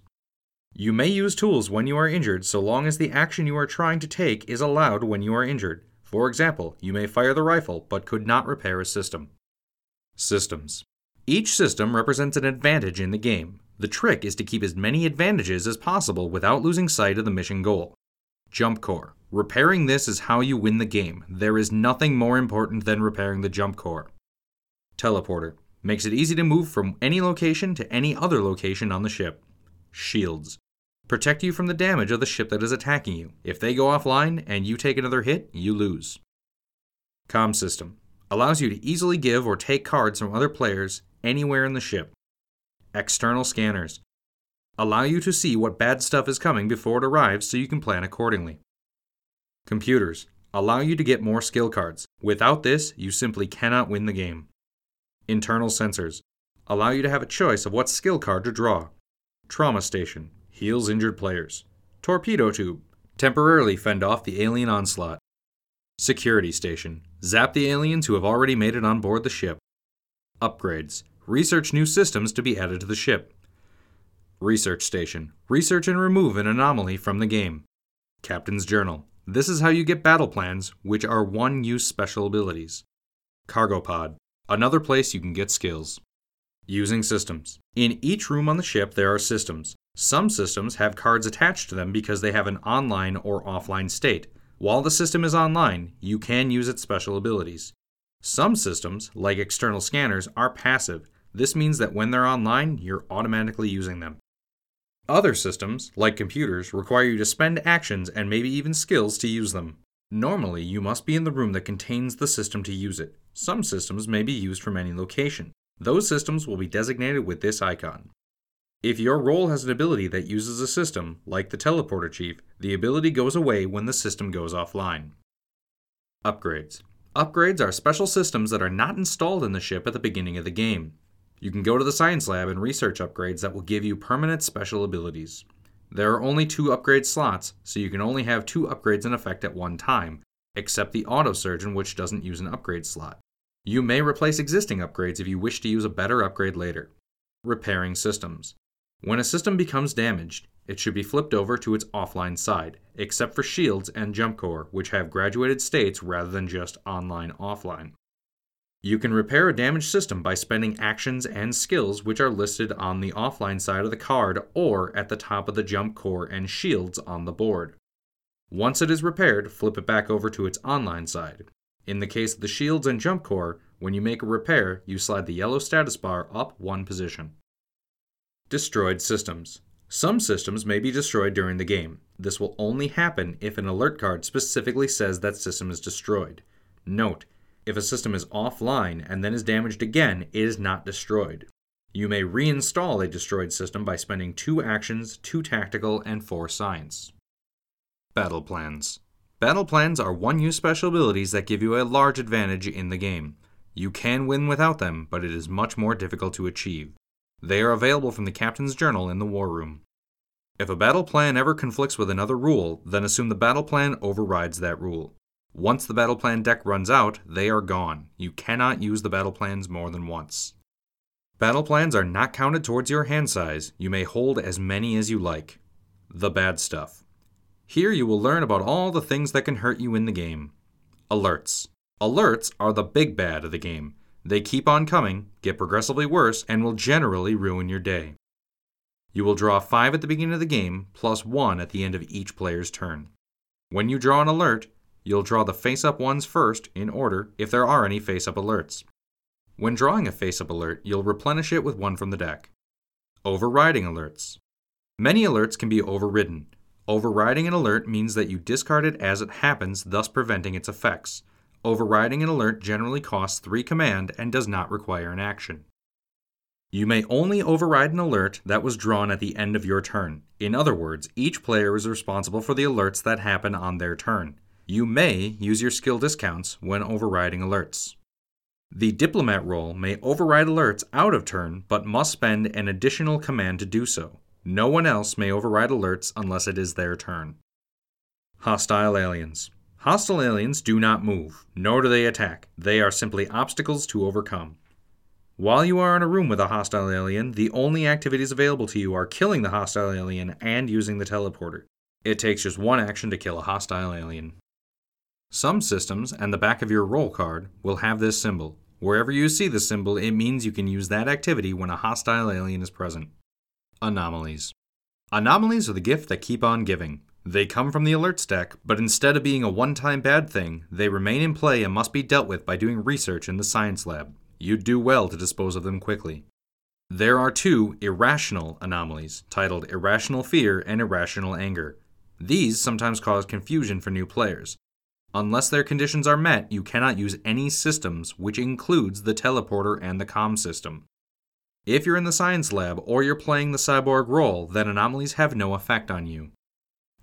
You 0.74 0.92
may 0.92 1.08
use 1.08 1.36
tools 1.36 1.70
when 1.70 1.88
you 1.88 1.98
are 1.98 2.08
injured 2.08 2.46
so 2.46 2.60
long 2.60 2.88
as 2.88 2.98
the 2.98 3.12
action 3.12 3.48
you 3.48 3.56
are 3.58 3.68
trying 3.68 4.00
to 4.00 4.08
take 4.08 4.50
is 4.50 4.60
allowed 4.60 5.04
when 5.04 5.22
you 5.22 5.34
are 5.36 5.44
injured. 5.44 5.86
For 6.10 6.28
example, 6.28 6.76
you 6.82 6.92
may 6.92 7.06
fire 7.06 7.36
the 7.36 7.44
rifle 7.44 7.86
but 7.88 8.08
could 8.08 8.26
not 8.26 8.48
repair 8.48 8.82
a 8.82 8.86
system. 8.86 9.30
Systems. 10.16 10.84
Each 11.28 11.54
system 11.54 11.96
represents 11.96 12.36
an 12.36 12.46
advantage 12.46 13.00
in 13.00 13.12
the 13.12 13.20
game. 13.20 13.60
The 13.78 13.88
trick 13.88 14.26
is 14.26 14.34
to 14.38 14.44
keep 14.44 14.64
as 14.64 14.76
many 14.76 15.06
advantages 15.06 15.68
as 15.68 15.78
possible 15.78 16.28
without 16.28 16.64
losing 16.64 16.90
sight 16.90 17.20
of 17.20 17.26
the 17.26 17.32
mission 17.32 17.62
goal. 17.62 17.94
Jump 18.50 18.82
core. 18.82 19.14
Repairing 19.32 19.86
this 19.86 20.08
is 20.08 20.22
how 20.22 20.40
you 20.40 20.58
win 20.58 20.80
the 20.80 20.86
game. 20.86 21.26
There 21.30 21.60
is 21.60 21.72
nothing 21.72 22.16
more 22.16 22.40
important 22.40 22.86
than 22.86 23.04
repairing 23.04 23.42
the 23.42 23.48
jump 23.48 23.76
core. 23.76 24.10
Teleporter. 24.98 25.58
Makes 25.84 26.08
it 26.08 26.14
easy 26.14 26.34
to 26.34 26.44
move 26.44 26.70
from 26.70 26.96
any 27.04 27.22
location 27.22 27.76
to 27.76 27.94
any 27.94 28.16
other 28.16 28.42
location 28.42 28.92
on 28.92 29.04
the 29.04 29.10
ship. 29.10 29.44
Shields. 29.92 30.58
Protect 31.10 31.42
you 31.42 31.52
from 31.52 31.66
the 31.66 31.74
damage 31.74 32.12
of 32.12 32.20
the 32.20 32.28
ship 32.28 32.50
that 32.50 32.62
is 32.62 32.72
attacking 32.72 33.16
you. 33.16 33.34
If 33.44 33.60
they 33.60 33.74
go 33.74 33.86
offline 33.86 34.44
and 34.46 34.68
you 34.68 34.78
take 34.78 34.96
another 34.96 35.24
hit, 35.24 35.50
you 35.52 35.74
lose. 35.74 36.20
Com 37.28 37.56
system. 37.56 37.98
Allows 38.30 38.62
you 38.62 38.70
to 38.70 38.86
easily 38.86 39.18
give 39.18 39.48
or 39.48 39.56
take 39.56 39.84
cards 39.84 40.20
from 40.20 40.36
other 40.36 40.48
players 40.48 41.02
anywhere 41.24 41.66
in 41.66 41.74
the 41.74 41.82
ship. 41.82 42.14
External 42.94 43.44
scanners. 43.44 44.02
Allow 44.78 45.02
you 45.02 45.20
to 45.22 45.34
see 45.34 45.56
what 45.56 45.80
bad 45.80 46.04
stuff 46.04 46.28
is 46.28 46.38
coming 46.38 46.68
before 46.68 47.00
it 47.00 47.04
arrives 47.04 47.50
so 47.50 47.58
you 47.58 47.68
can 47.68 47.82
plan 47.82 48.04
accordingly. 48.04 48.60
Computers 49.66 50.28
allow 50.54 50.80
you 50.80 50.96
to 50.96 51.04
get 51.04 51.24
more 51.24 51.42
skill 51.42 51.72
cards. 51.72 52.06
Without 52.22 52.62
this, 52.62 52.94
you 52.98 53.10
simply 53.10 53.48
cannot 53.48 53.90
win 53.90 54.06
the 54.06 54.14
game. 54.14 54.48
Internal 55.28 55.70
sensors 55.70 56.22
allow 56.68 56.92
you 56.92 57.02
to 57.02 57.10
have 57.10 57.24
a 57.24 57.26
choice 57.26 57.66
of 57.66 57.74
what 57.74 57.90
skill 57.90 58.20
card 58.20 58.44
to 58.44 58.52
draw. 58.52 58.90
Trauma 59.48 59.82
station 59.82 60.30
heals 60.60 60.90
injured 60.90 61.18
players. 61.18 61.66
Torpedo 62.02 62.52
tube 62.52 62.82
temporarily 63.18 63.76
fend 63.76 64.04
off 64.04 64.24
the 64.24 64.42
alien 64.42 64.70
onslaught. 64.70 65.20
Security 65.98 66.52
station 66.52 67.02
zap 67.24 67.54
the 67.54 67.70
aliens 67.70 68.08
who 68.08 68.14
have 68.14 68.26
already 68.26 68.56
made 68.56 68.76
it 68.76 68.86
on 68.86 69.02
board 69.02 69.24
the 69.24 69.30
ship. 69.30 69.58
Upgrades 70.42 71.04
research 71.26 71.74
new 71.74 71.86
systems 71.86 72.32
to 72.34 72.42
be 72.42 72.58
added 72.58 72.80
to 72.80 72.86
the 72.86 72.96
ship. 72.96 73.34
Research 74.40 74.84
station 74.84 75.34
research 75.50 75.88
and 75.88 76.00
remove 76.00 76.38
an 76.38 76.48
anomaly 76.48 76.98
from 76.98 77.20
the 77.20 77.26
game. 77.26 77.64
Captain's 78.22 78.66
journal 78.66 79.06
this 79.32 79.48
is 79.48 79.62
how 79.62 79.70
you 79.70 79.84
get 79.84 80.02
battle 80.02 80.28
plans, 80.28 80.74
which 80.82 81.06
are 81.06 81.24
one 81.24 81.64
use 81.64 81.86
special 81.86 82.26
abilities. 82.26 82.84
Cargo 83.46 83.80
pod, 83.80 84.18
another 84.48 84.80
place 84.80 85.14
you 85.14 85.20
can 85.20 85.34
get 85.34 85.52
skills. 85.52 86.00
Using 86.66 87.04
systems. 87.04 87.60
In 87.76 88.00
each 88.02 88.32
room 88.32 88.50
on 88.50 88.58
the 88.58 88.64
ship, 88.64 88.96
there 88.96 89.14
are 89.14 89.20
systems. 89.20 89.76
Some 90.02 90.30
systems 90.30 90.76
have 90.76 90.96
cards 90.96 91.26
attached 91.26 91.68
to 91.68 91.76
them 91.76 91.92
because 91.92 92.22
they 92.22 92.32
have 92.32 92.48
an 92.48 92.56
online 92.60 93.18
or 93.18 93.44
offline 93.44 93.92
state. 93.92 94.28
While 94.58 94.82
the 94.82 94.90
system 94.90 95.26
is 95.26 95.36
online, 95.36 95.92
you 96.00 96.18
can 96.18 96.52
use 96.52 96.70
its 96.70 96.82
special 96.82 97.18
abilities. 97.18 97.74
Some 98.22 98.56
systems, 98.56 99.12
like 99.14 99.38
external 99.38 99.82
scanners, 99.82 100.30
are 100.38 100.52
passive. 100.52 101.10
This 101.34 101.54
means 101.54 101.80
that 101.80 101.94
when 101.94 102.12
they're 102.12 102.26
online, 102.26 102.78
you're 102.78 103.04
automatically 103.10 103.68
using 103.68 104.00
them. 104.00 104.20
Other 105.10 105.34
systems, 105.34 105.92
like 105.98 106.16
computers, 106.16 106.74
require 106.74 107.04
you 107.04 107.18
to 107.18 107.26
spend 107.26 107.62
actions 107.68 108.08
and 108.08 108.30
maybe 108.30 108.50
even 108.50 108.74
skills 108.74 109.18
to 109.18 109.28
use 109.28 109.52
them. 109.52 109.80
Normally, 110.10 110.64
you 110.64 110.80
must 110.80 111.06
be 111.06 111.18
in 111.18 111.26
the 111.26 111.32
room 111.34 111.52
that 111.52 111.66
contains 111.66 112.16
the 112.16 112.28
system 112.28 112.64
to 112.64 112.72
use 112.72 113.02
it. 113.02 113.18
Some 113.34 113.64
systems 113.64 114.08
may 114.08 114.24
be 114.24 114.32
used 114.32 114.64
from 114.64 114.78
any 114.78 114.94
location. 114.94 115.52
Those 115.78 116.08
systems 116.08 116.48
will 116.48 116.56
be 116.56 116.68
designated 116.68 117.26
with 117.26 117.42
this 117.42 117.62
icon. 117.62 118.12
If 118.82 118.98
your 118.98 119.20
role 119.20 119.50
has 119.50 119.66
an 119.66 119.72
ability 119.72 120.08
that 120.08 120.28
uses 120.28 120.62
a 120.62 120.68
system, 120.68 121.20
like 121.26 121.50
the 121.50 121.58
Teleporter 121.58 122.10
Chief, 122.10 122.40
the 122.62 122.74
ability 122.74 123.12
goes 123.12 123.36
away 123.36 123.66
when 123.66 123.86
the 123.86 123.92
system 123.92 124.32
goes 124.32 124.54
offline. 124.54 125.10
Upgrades. 126.24 126.82
Upgrades 127.14 127.60
are 127.60 127.74
special 127.74 128.08
systems 128.08 128.52
that 128.52 128.62
are 128.62 128.70
not 128.70 128.96
installed 128.96 129.44
in 129.44 129.52
the 129.52 129.60
ship 129.60 129.86
at 129.86 129.92
the 129.92 130.00
beginning 130.00 130.38
of 130.38 130.46
the 130.46 130.52
game. 130.52 130.94
You 131.42 131.52
can 131.52 131.62
go 131.62 131.78
to 131.78 131.84
the 131.84 131.92
science 131.92 132.30
lab 132.30 132.48
and 132.48 132.62
research 132.62 133.00
upgrades 133.00 133.42
that 133.42 133.54
will 133.54 133.64
give 133.64 133.84
you 133.84 133.98
permanent 133.98 134.44
special 134.44 134.86
abilities. 134.86 135.44
There 135.92 136.14
are 136.14 136.24
only 136.24 136.46
two 136.46 136.72
upgrade 136.72 137.06
slots, 137.06 137.56
so 137.66 137.82
you 137.82 137.90
can 137.90 138.00
only 138.00 138.24
have 138.24 138.46
two 138.46 138.68
upgrades 138.68 139.06
in 139.06 139.14
effect 139.14 139.44
at 139.44 139.54
one 139.54 139.76
time, 139.76 140.24
except 140.56 140.94
the 140.94 141.06
auto 141.06 141.34
surgeon, 141.34 141.74
which 141.74 141.98
doesn't 141.98 142.24
use 142.24 142.40
an 142.40 142.48
upgrade 142.48 142.86
slot. 142.86 143.20
You 143.66 143.82
may 143.82 144.02
replace 144.02 144.40
existing 144.40 144.80
upgrades 144.80 145.20
if 145.20 145.28
you 145.28 145.38
wish 145.38 145.60
to 145.62 145.68
use 145.68 145.84
a 145.84 145.90
better 145.90 146.22
upgrade 146.22 146.56
later. 146.56 146.92
Repairing 147.44 147.96
systems. 147.96 148.56
When 149.02 149.20
a 149.20 149.24
system 149.24 149.56
becomes 149.56 149.94
damaged, 149.94 150.48
it 150.68 150.80
should 150.80 150.94
be 150.94 151.04
flipped 151.04 151.34
over 151.34 151.58
to 151.58 151.74
its 151.74 151.86
offline 151.86 152.38
side, 152.38 152.80
except 152.96 153.34
for 153.34 153.44
shields 153.44 153.90
and 153.90 154.14
jump 154.14 154.38
core, 154.38 154.68
which 154.72 154.90
have 154.90 155.10
graduated 155.10 155.62
states 155.62 156.04
rather 156.04 156.30
than 156.30 156.48
just 156.48 156.78
online 156.86 157.32
offline. 157.40 157.94
You 158.82 159.00
can 159.00 159.14
repair 159.14 159.50
a 159.50 159.56
damaged 159.56 159.90
system 159.90 160.22
by 160.22 160.36
spending 160.36 160.80
actions 160.80 161.26
and 161.26 161.56
skills 161.56 162.04
which 162.04 162.20
are 162.20 162.30
listed 162.30 162.72
on 162.74 163.00
the 163.00 163.12
offline 163.12 163.60
side 163.60 163.84
of 163.84 163.92
the 163.92 163.98
card 163.98 164.42
or 164.54 164.96
at 164.96 165.10
the 165.10 165.18
top 165.18 165.50
of 165.50 165.56
the 165.56 165.64
jump 165.64 165.96
core 165.96 166.26
and 166.26 166.50
shields 166.50 167.00
on 167.00 167.26
the 167.26 167.34
board. 167.34 167.76
Once 168.50 168.82
it 168.82 168.92
is 168.92 169.04
repaired, 169.04 169.52
flip 169.52 169.78
it 169.78 169.86
back 169.86 170.10
over 170.10 170.30
to 170.30 170.46
its 170.46 170.60
online 170.64 171.08
side. 171.08 171.46
In 171.88 172.00
the 172.00 172.08
case 172.08 172.36
of 172.36 172.42
the 172.42 172.48
shields 172.48 172.88
and 172.88 173.00
jump 173.00 173.24
core, 173.24 173.60
when 173.80 173.94
you 173.94 174.02
make 174.02 174.22
a 174.22 174.26
repair, 174.26 174.84
you 174.86 174.98
slide 174.98 175.26
the 175.26 175.34
yellow 175.34 175.60
status 175.60 175.98
bar 175.98 176.30
up 176.34 176.54
one 176.60 176.86
position. 176.86 177.34
Destroyed 178.50 179.00
systems. 179.00 179.62
Some 179.90 180.20
systems 180.20 180.66
may 180.66 180.80
be 180.80 180.90
destroyed 180.90 181.36
during 181.36 181.58
the 181.58 181.64
game. 181.64 182.00
This 182.18 182.40
will 182.40 182.56
only 182.58 182.88
happen 182.88 183.38
if 183.40 183.60
an 183.60 183.68
alert 183.68 184.00
card 184.00 184.26
specifically 184.26 184.88
says 184.88 185.20
that 185.20 185.38
system 185.38 185.70
is 185.70 185.80
destroyed. 185.80 186.42
Note, 186.84 187.26
If 187.68 187.78
a 187.78 187.82
system 187.84 188.16
is 188.16 188.26
offline 188.26 189.06
and 189.08 189.24
then 189.24 189.36
is 189.36 189.44
damaged 189.44 189.84
again, 189.84 190.24
it 190.34 190.42
is 190.42 190.58
not 190.58 190.84
destroyed. 190.84 191.46
You 191.94 192.08
may 192.08 192.24
reinstall 192.24 193.06
a 193.06 193.08
destroyed 193.08 193.54
system 193.54 193.86
by 193.86 193.98
spending 193.98 194.34
two 194.34 194.64
actions, 194.64 195.18
two 195.18 195.44
tactical, 195.44 196.02
and 196.02 196.24
four 196.24 196.50
science. 196.50 197.14
Battle 198.16 198.42
Plans 198.42 199.00
Battle 199.40 199.66
Plans 199.66 200.00
are 200.00 200.12
one 200.12 200.40
use 200.40 200.56
special 200.56 200.90
abilities 200.90 201.32
that 201.34 201.46
give 201.46 201.62
you 201.62 201.80
a 201.80 201.84
large 201.84 202.18
advantage 202.18 202.68
in 202.68 202.90
the 202.90 202.98
game. 202.98 203.36
You 203.76 203.92
can 203.92 204.26
win 204.26 204.48
without 204.48 204.80
them, 204.80 205.08
but 205.12 205.24
it 205.24 205.30
is 205.30 205.48
much 205.48 205.78
more 205.78 205.94
difficult 205.94 206.34
to 206.34 206.48
achieve. 206.48 206.94
They 207.42 207.62
are 207.62 207.72
available 207.72 208.12
from 208.12 208.26
the 208.26 208.32
Captain's 208.32 208.76
Journal 208.76 209.10
in 209.10 209.20
the 209.20 209.26
War 209.26 209.50
Room. 209.50 209.82
If 210.60 210.70
a 210.70 210.76
battle 210.76 211.06
plan 211.06 211.38
ever 211.38 211.54
conflicts 211.54 211.98
with 211.98 212.10
another 212.10 212.38
rule, 212.38 212.82
then 212.86 213.06
assume 213.06 213.30
the 213.30 213.36
battle 213.36 213.64
plan 213.64 213.96
overrides 214.02 214.60
that 214.60 214.82
rule. 214.82 215.16
Once 215.54 215.86
the 215.86 215.94
battle 215.94 216.18
plan 216.18 216.44
deck 216.44 216.66
runs 216.66 216.90
out, 216.90 217.20
they 217.26 217.50
are 217.50 217.62
gone. 217.62 218.08
You 218.18 218.32
cannot 218.32 218.84
use 218.84 219.02
the 219.02 219.10
battle 219.10 219.32
plans 219.32 219.70
more 219.70 219.90
than 219.90 220.06
once. 220.06 220.54
Battle 221.40 221.64
plans 221.64 221.96
are 221.96 222.04
not 222.04 222.34
counted 222.34 222.66
towards 222.66 222.90
your 222.90 223.06
hand 223.06 223.30
size. 223.30 223.72
You 223.78 223.90
may 223.90 224.04
hold 224.04 224.38
as 224.38 224.60
many 224.60 224.98
as 224.98 225.10
you 225.10 225.18
like. 225.18 225.60
The 226.14 226.30
bad 226.30 226.60
stuff. 226.60 227.06
Here 227.66 227.92
you 227.92 228.06
will 228.06 228.22
learn 228.22 228.44
about 228.44 228.62
all 228.62 228.92
the 228.92 229.02
things 229.02 229.32
that 229.32 229.44
can 229.44 229.58
hurt 229.58 229.80
you 229.80 229.96
in 229.96 230.06
the 230.06 230.12
game. 230.12 230.52
Alerts. 231.10 231.68
Alerts 232.02 232.52
are 232.60 232.74
the 232.74 232.84
big 232.84 233.16
bad 233.16 233.46
of 233.46 233.52
the 233.52 233.58
game. 233.58 233.96
They 234.30 234.42
keep 234.42 234.70
on 234.70 234.86
coming, 234.86 235.26
get 235.42 235.58
progressively 235.58 236.06
worse, 236.06 236.46
and 236.48 236.64
will 236.64 236.74
generally 236.74 237.34
ruin 237.34 237.68
your 237.68 237.80
day. 237.80 238.14
You 239.12 239.24
will 239.24 239.34
draw 239.34 239.60
5 239.60 239.96
at 239.96 240.02
the 240.02 240.08
beginning 240.08 240.36
of 240.36 240.40
the 240.40 240.46
game, 240.46 240.86
plus 240.94 241.26
1 241.26 241.60
at 241.60 241.72
the 241.72 241.84
end 241.84 241.96
of 241.96 242.06
each 242.10 242.36
player's 242.36 242.70
turn. 242.70 243.08
When 243.72 243.90
you 243.90 243.98
draw 243.98 244.22
an 244.22 244.28
alert, 244.28 244.68
you'll 245.04 245.24
draw 245.24 245.44
the 245.44 245.52
face 245.52 245.84
up 245.84 246.00
ones 246.00 246.26
first, 246.26 246.70
in 246.76 246.92
order, 246.92 247.32
if 247.40 247.50
there 247.50 247.66
are 247.66 247.86
any 247.86 248.00
face 248.00 248.28
up 248.28 248.36
alerts. 248.36 248.84
When 249.58 249.74
drawing 249.74 250.08
a 250.08 250.12
face 250.12 250.40
up 250.40 250.52
alert, 250.52 250.82
you'll 250.84 251.02
replenish 251.02 251.52
it 251.52 251.64
with 251.64 251.76
one 251.76 251.98
from 251.98 252.12
the 252.12 252.18
deck. 252.18 252.52
Overriding 253.26 253.86
alerts. 253.86 254.38
Many 255.00 255.24
alerts 255.24 255.58
can 255.58 255.70
be 255.70 255.82
overridden. 255.82 256.46
Overriding 256.88 257.48
an 257.48 257.54
alert 257.54 257.88
means 257.88 258.14
that 258.14 258.30
you 258.30 258.38
discard 258.38 258.86
it 258.86 259.02
as 259.02 259.22
it 259.24 259.42
happens, 259.42 259.86
thus 259.86 260.08
preventing 260.08 260.54
its 260.54 260.70
effects. 260.70 261.24
Overriding 261.66 262.24
an 262.24 262.30
alert 262.30 262.62
generally 262.62 263.02
costs 263.02 263.40
3 263.40 263.64
command 263.64 264.14
and 264.18 264.32
does 264.32 264.48
not 264.48 264.72
require 264.72 265.12
an 265.12 265.20
action. 265.20 265.66
You 266.72 266.86
may 266.86 267.04
only 267.06 267.42
override 267.42 267.92
an 267.92 268.00
alert 268.00 268.42
that 268.46 268.64
was 268.64 268.78
drawn 268.78 269.12
at 269.12 269.20
the 269.20 269.36
end 269.36 269.56
of 269.56 269.66
your 269.66 269.82
turn. 269.82 270.22
In 270.40 270.56
other 270.56 270.74
words, 270.74 271.10
each 271.16 271.44
player 271.44 271.76
is 271.76 271.88
responsible 271.88 272.42
for 272.42 272.54
the 272.54 272.64
alerts 272.64 273.02
that 273.04 273.20
happen 273.20 273.56
on 273.56 273.78
their 273.78 273.96
turn. 273.96 274.40
You 274.68 274.86
may 274.86 275.36
use 275.40 275.62
your 275.62 275.72
skill 275.72 275.98
discounts 275.98 276.58
when 276.62 276.84
overriding 276.84 277.42
alerts. 277.42 277.96
The 278.72 278.92
diplomat 278.92 279.44
role 279.44 279.74
may 279.74 279.98
override 280.02 280.46
alerts 280.46 280.84
out 280.94 281.16
of 281.16 281.26
turn, 281.26 281.64
but 281.68 281.88
must 281.88 282.12
spend 282.12 282.56
an 282.56 282.68
additional 282.68 283.18
command 283.18 283.58
to 283.60 283.66
do 283.66 283.88
so. 283.88 284.20
No 284.46 284.68
one 284.68 284.86
else 284.86 285.18
may 285.18 285.32
override 285.32 285.72
alerts 285.72 286.14
unless 286.16 286.48
it 286.48 286.58
is 286.58 286.76
their 286.76 286.96
turn. 286.96 287.36
Hostile 288.42 288.96
aliens. 288.96 289.50
Hostile 289.84 290.22
aliens 290.22 290.62
do 290.62 290.78
not 290.78 291.06
move, 291.06 291.46
nor 291.56 291.82
do 291.82 291.88
they 291.88 292.06
attack. 292.06 292.50
They 292.58 292.82
are 292.82 292.92
simply 292.92 293.30
obstacles 293.30 293.88
to 293.88 294.06
overcome. 294.06 294.58
While 295.38 295.64
you 295.64 295.80
are 295.80 295.96
in 295.96 296.02
a 296.02 296.08
room 296.08 296.28
with 296.28 296.42
a 296.42 296.50
hostile 296.50 296.90
alien, 296.90 297.32
the 297.32 297.50
only 297.52 297.88
activities 297.88 298.34
available 298.34 298.68
to 298.68 298.80
you 298.80 298.94
are 298.94 299.06
killing 299.06 299.42
the 299.42 299.52
hostile 299.52 299.94
alien 299.94 300.36
and 300.42 300.70
using 300.70 300.98
the 300.98 301.06
teleporter. 301.06 301.64
It 302.04 302.20
takes 302.20 302.44
just 302.44 302.58
one 302.58 302.82
action 302.82 303.10
to 303.12 303.18
kill 303.18 303.40
a 303.40 303.44
hostile 303.44 303.94
alien. 303.94 304.34
Some 305.32 305.62
systems 305.62 306.12
and 306.12 306.34
the 306.34 306.38
back 306.38 306.62
of 306.62 306.70
your 306.70 306.86
role 306.86 307.10
card 307.10 307.48
will 307.64 307.78
have 307.78 308.02
this 308.02 308.22
symbol. 308.22 308.58
Wherever 308.80 309.14
you 309.14 309.30
see 309.30 309.48
the 309.48 309.62
symbol, 309.62 309.98
it 309.98 310.12
means 310.12 310.46
you 310.46 310.52
can 310.52 310.68
use 310.68 310.90
that 310.90 311.08
activity 311.08 311.54
when 311.54 311.70
a 311.70 311.78
hostile 311.78 312.30
alien 312.30 312.62
is 312.62 312.70
present. 312.70 313.08
Anomalies. 313.82 314.52
Anomalies 315.10 315.70
are 315.70 315.74
the 315.74 315.80
gift 315.80 316.10
that 316.10 316.22
keep 316.22 316.44
on 316.44 316.66
giving. 316.66 317.00
They 317.30 317.46
come 317.46 317.72
from 317.72 317.84
the 317.84 317.92
alerts 317.92 318.26
deck, 318.26 318.56
but 318.66 318.80
instead 318.80 319.16
of 319.16 319.22
being 319.22 319.44
a 319.44 319.50
one 319.50 319.76
time 319.76 320.02
bad 320.02 320.30
thing, 320.30 320.66
they 320.72 320.90
remain 320.90 321.22
in 321.22 321.36
play 321.36 321.64
and 321.64 321.72
must 321.72 321.94
be 321.94 322.02
dealt 322.02 322.28
with 322.28 322.44
by 322.44 322.58
doing 322.58 322.84
research 322.84 323.30
in 323.30 323.38
the 323.38 323.44
science 323.44 323.86
lab 323.86 324.16
you'd 324.40 324.64
do 324.64 324.80
well 324.80 325.10
to 325.10 325.18
dispose 325.18 325.56
of 325.56 325.64
them 325.64 325.80
quickly. 325.80 326.24
There 326.90 327.20
are 327.20 327.30
two 327.30 327.78
irrational 327.82 328.58
anomalies, 328.62 329.24
titled 329.30 329.70
irrational 329.72 330.24
fear 330.24 330.64
and 330.66 330.82
irrational 330.82 331.36
anger. 331.36 331.78
These 332.20 332.60
sometimes 332.60 333.00
cause 333.00 333.26
confusion 333.26 333.80
for 333.82 333.92
new 333.92 334.06
players. 334.06 334.56
Unless 335.14 335.50
their 335.50 335.64
conditions 335.64 336.08
are 336.08 336.18
met, 336.18 336.52
you 336.52 336.64
cannot 336.64 336.98
use 336.98 337.18
any 337.26 337.50
systems, 337.50 338.18
which 338.18 338.40
includes 338.40 339.04
the 339.04 339.14
teleporter 339.14 339.78
and 339.82 340.00
the 340.00 340.06
com 340.06 340.38
system. 340.38 340.86
If 341.66 341.86
you're 341.86 341.98
in 341.98 342.06
the 342.06 342.12
science 342.12 342.52
lab 342.52 342.82
or 342.86 343.04
you're 343.04 343.16
playing 343.16 343.52
the 343.52 343.58
cyborg 343.58 344.08
role, 344.08 344.48
then 344.48 344.68
anomalies 344.68 345.14
have 345.14 345.36
no 345.36 345.54
effect 345.54 345.92
on 345.92 346.08
you. 346.08 346.32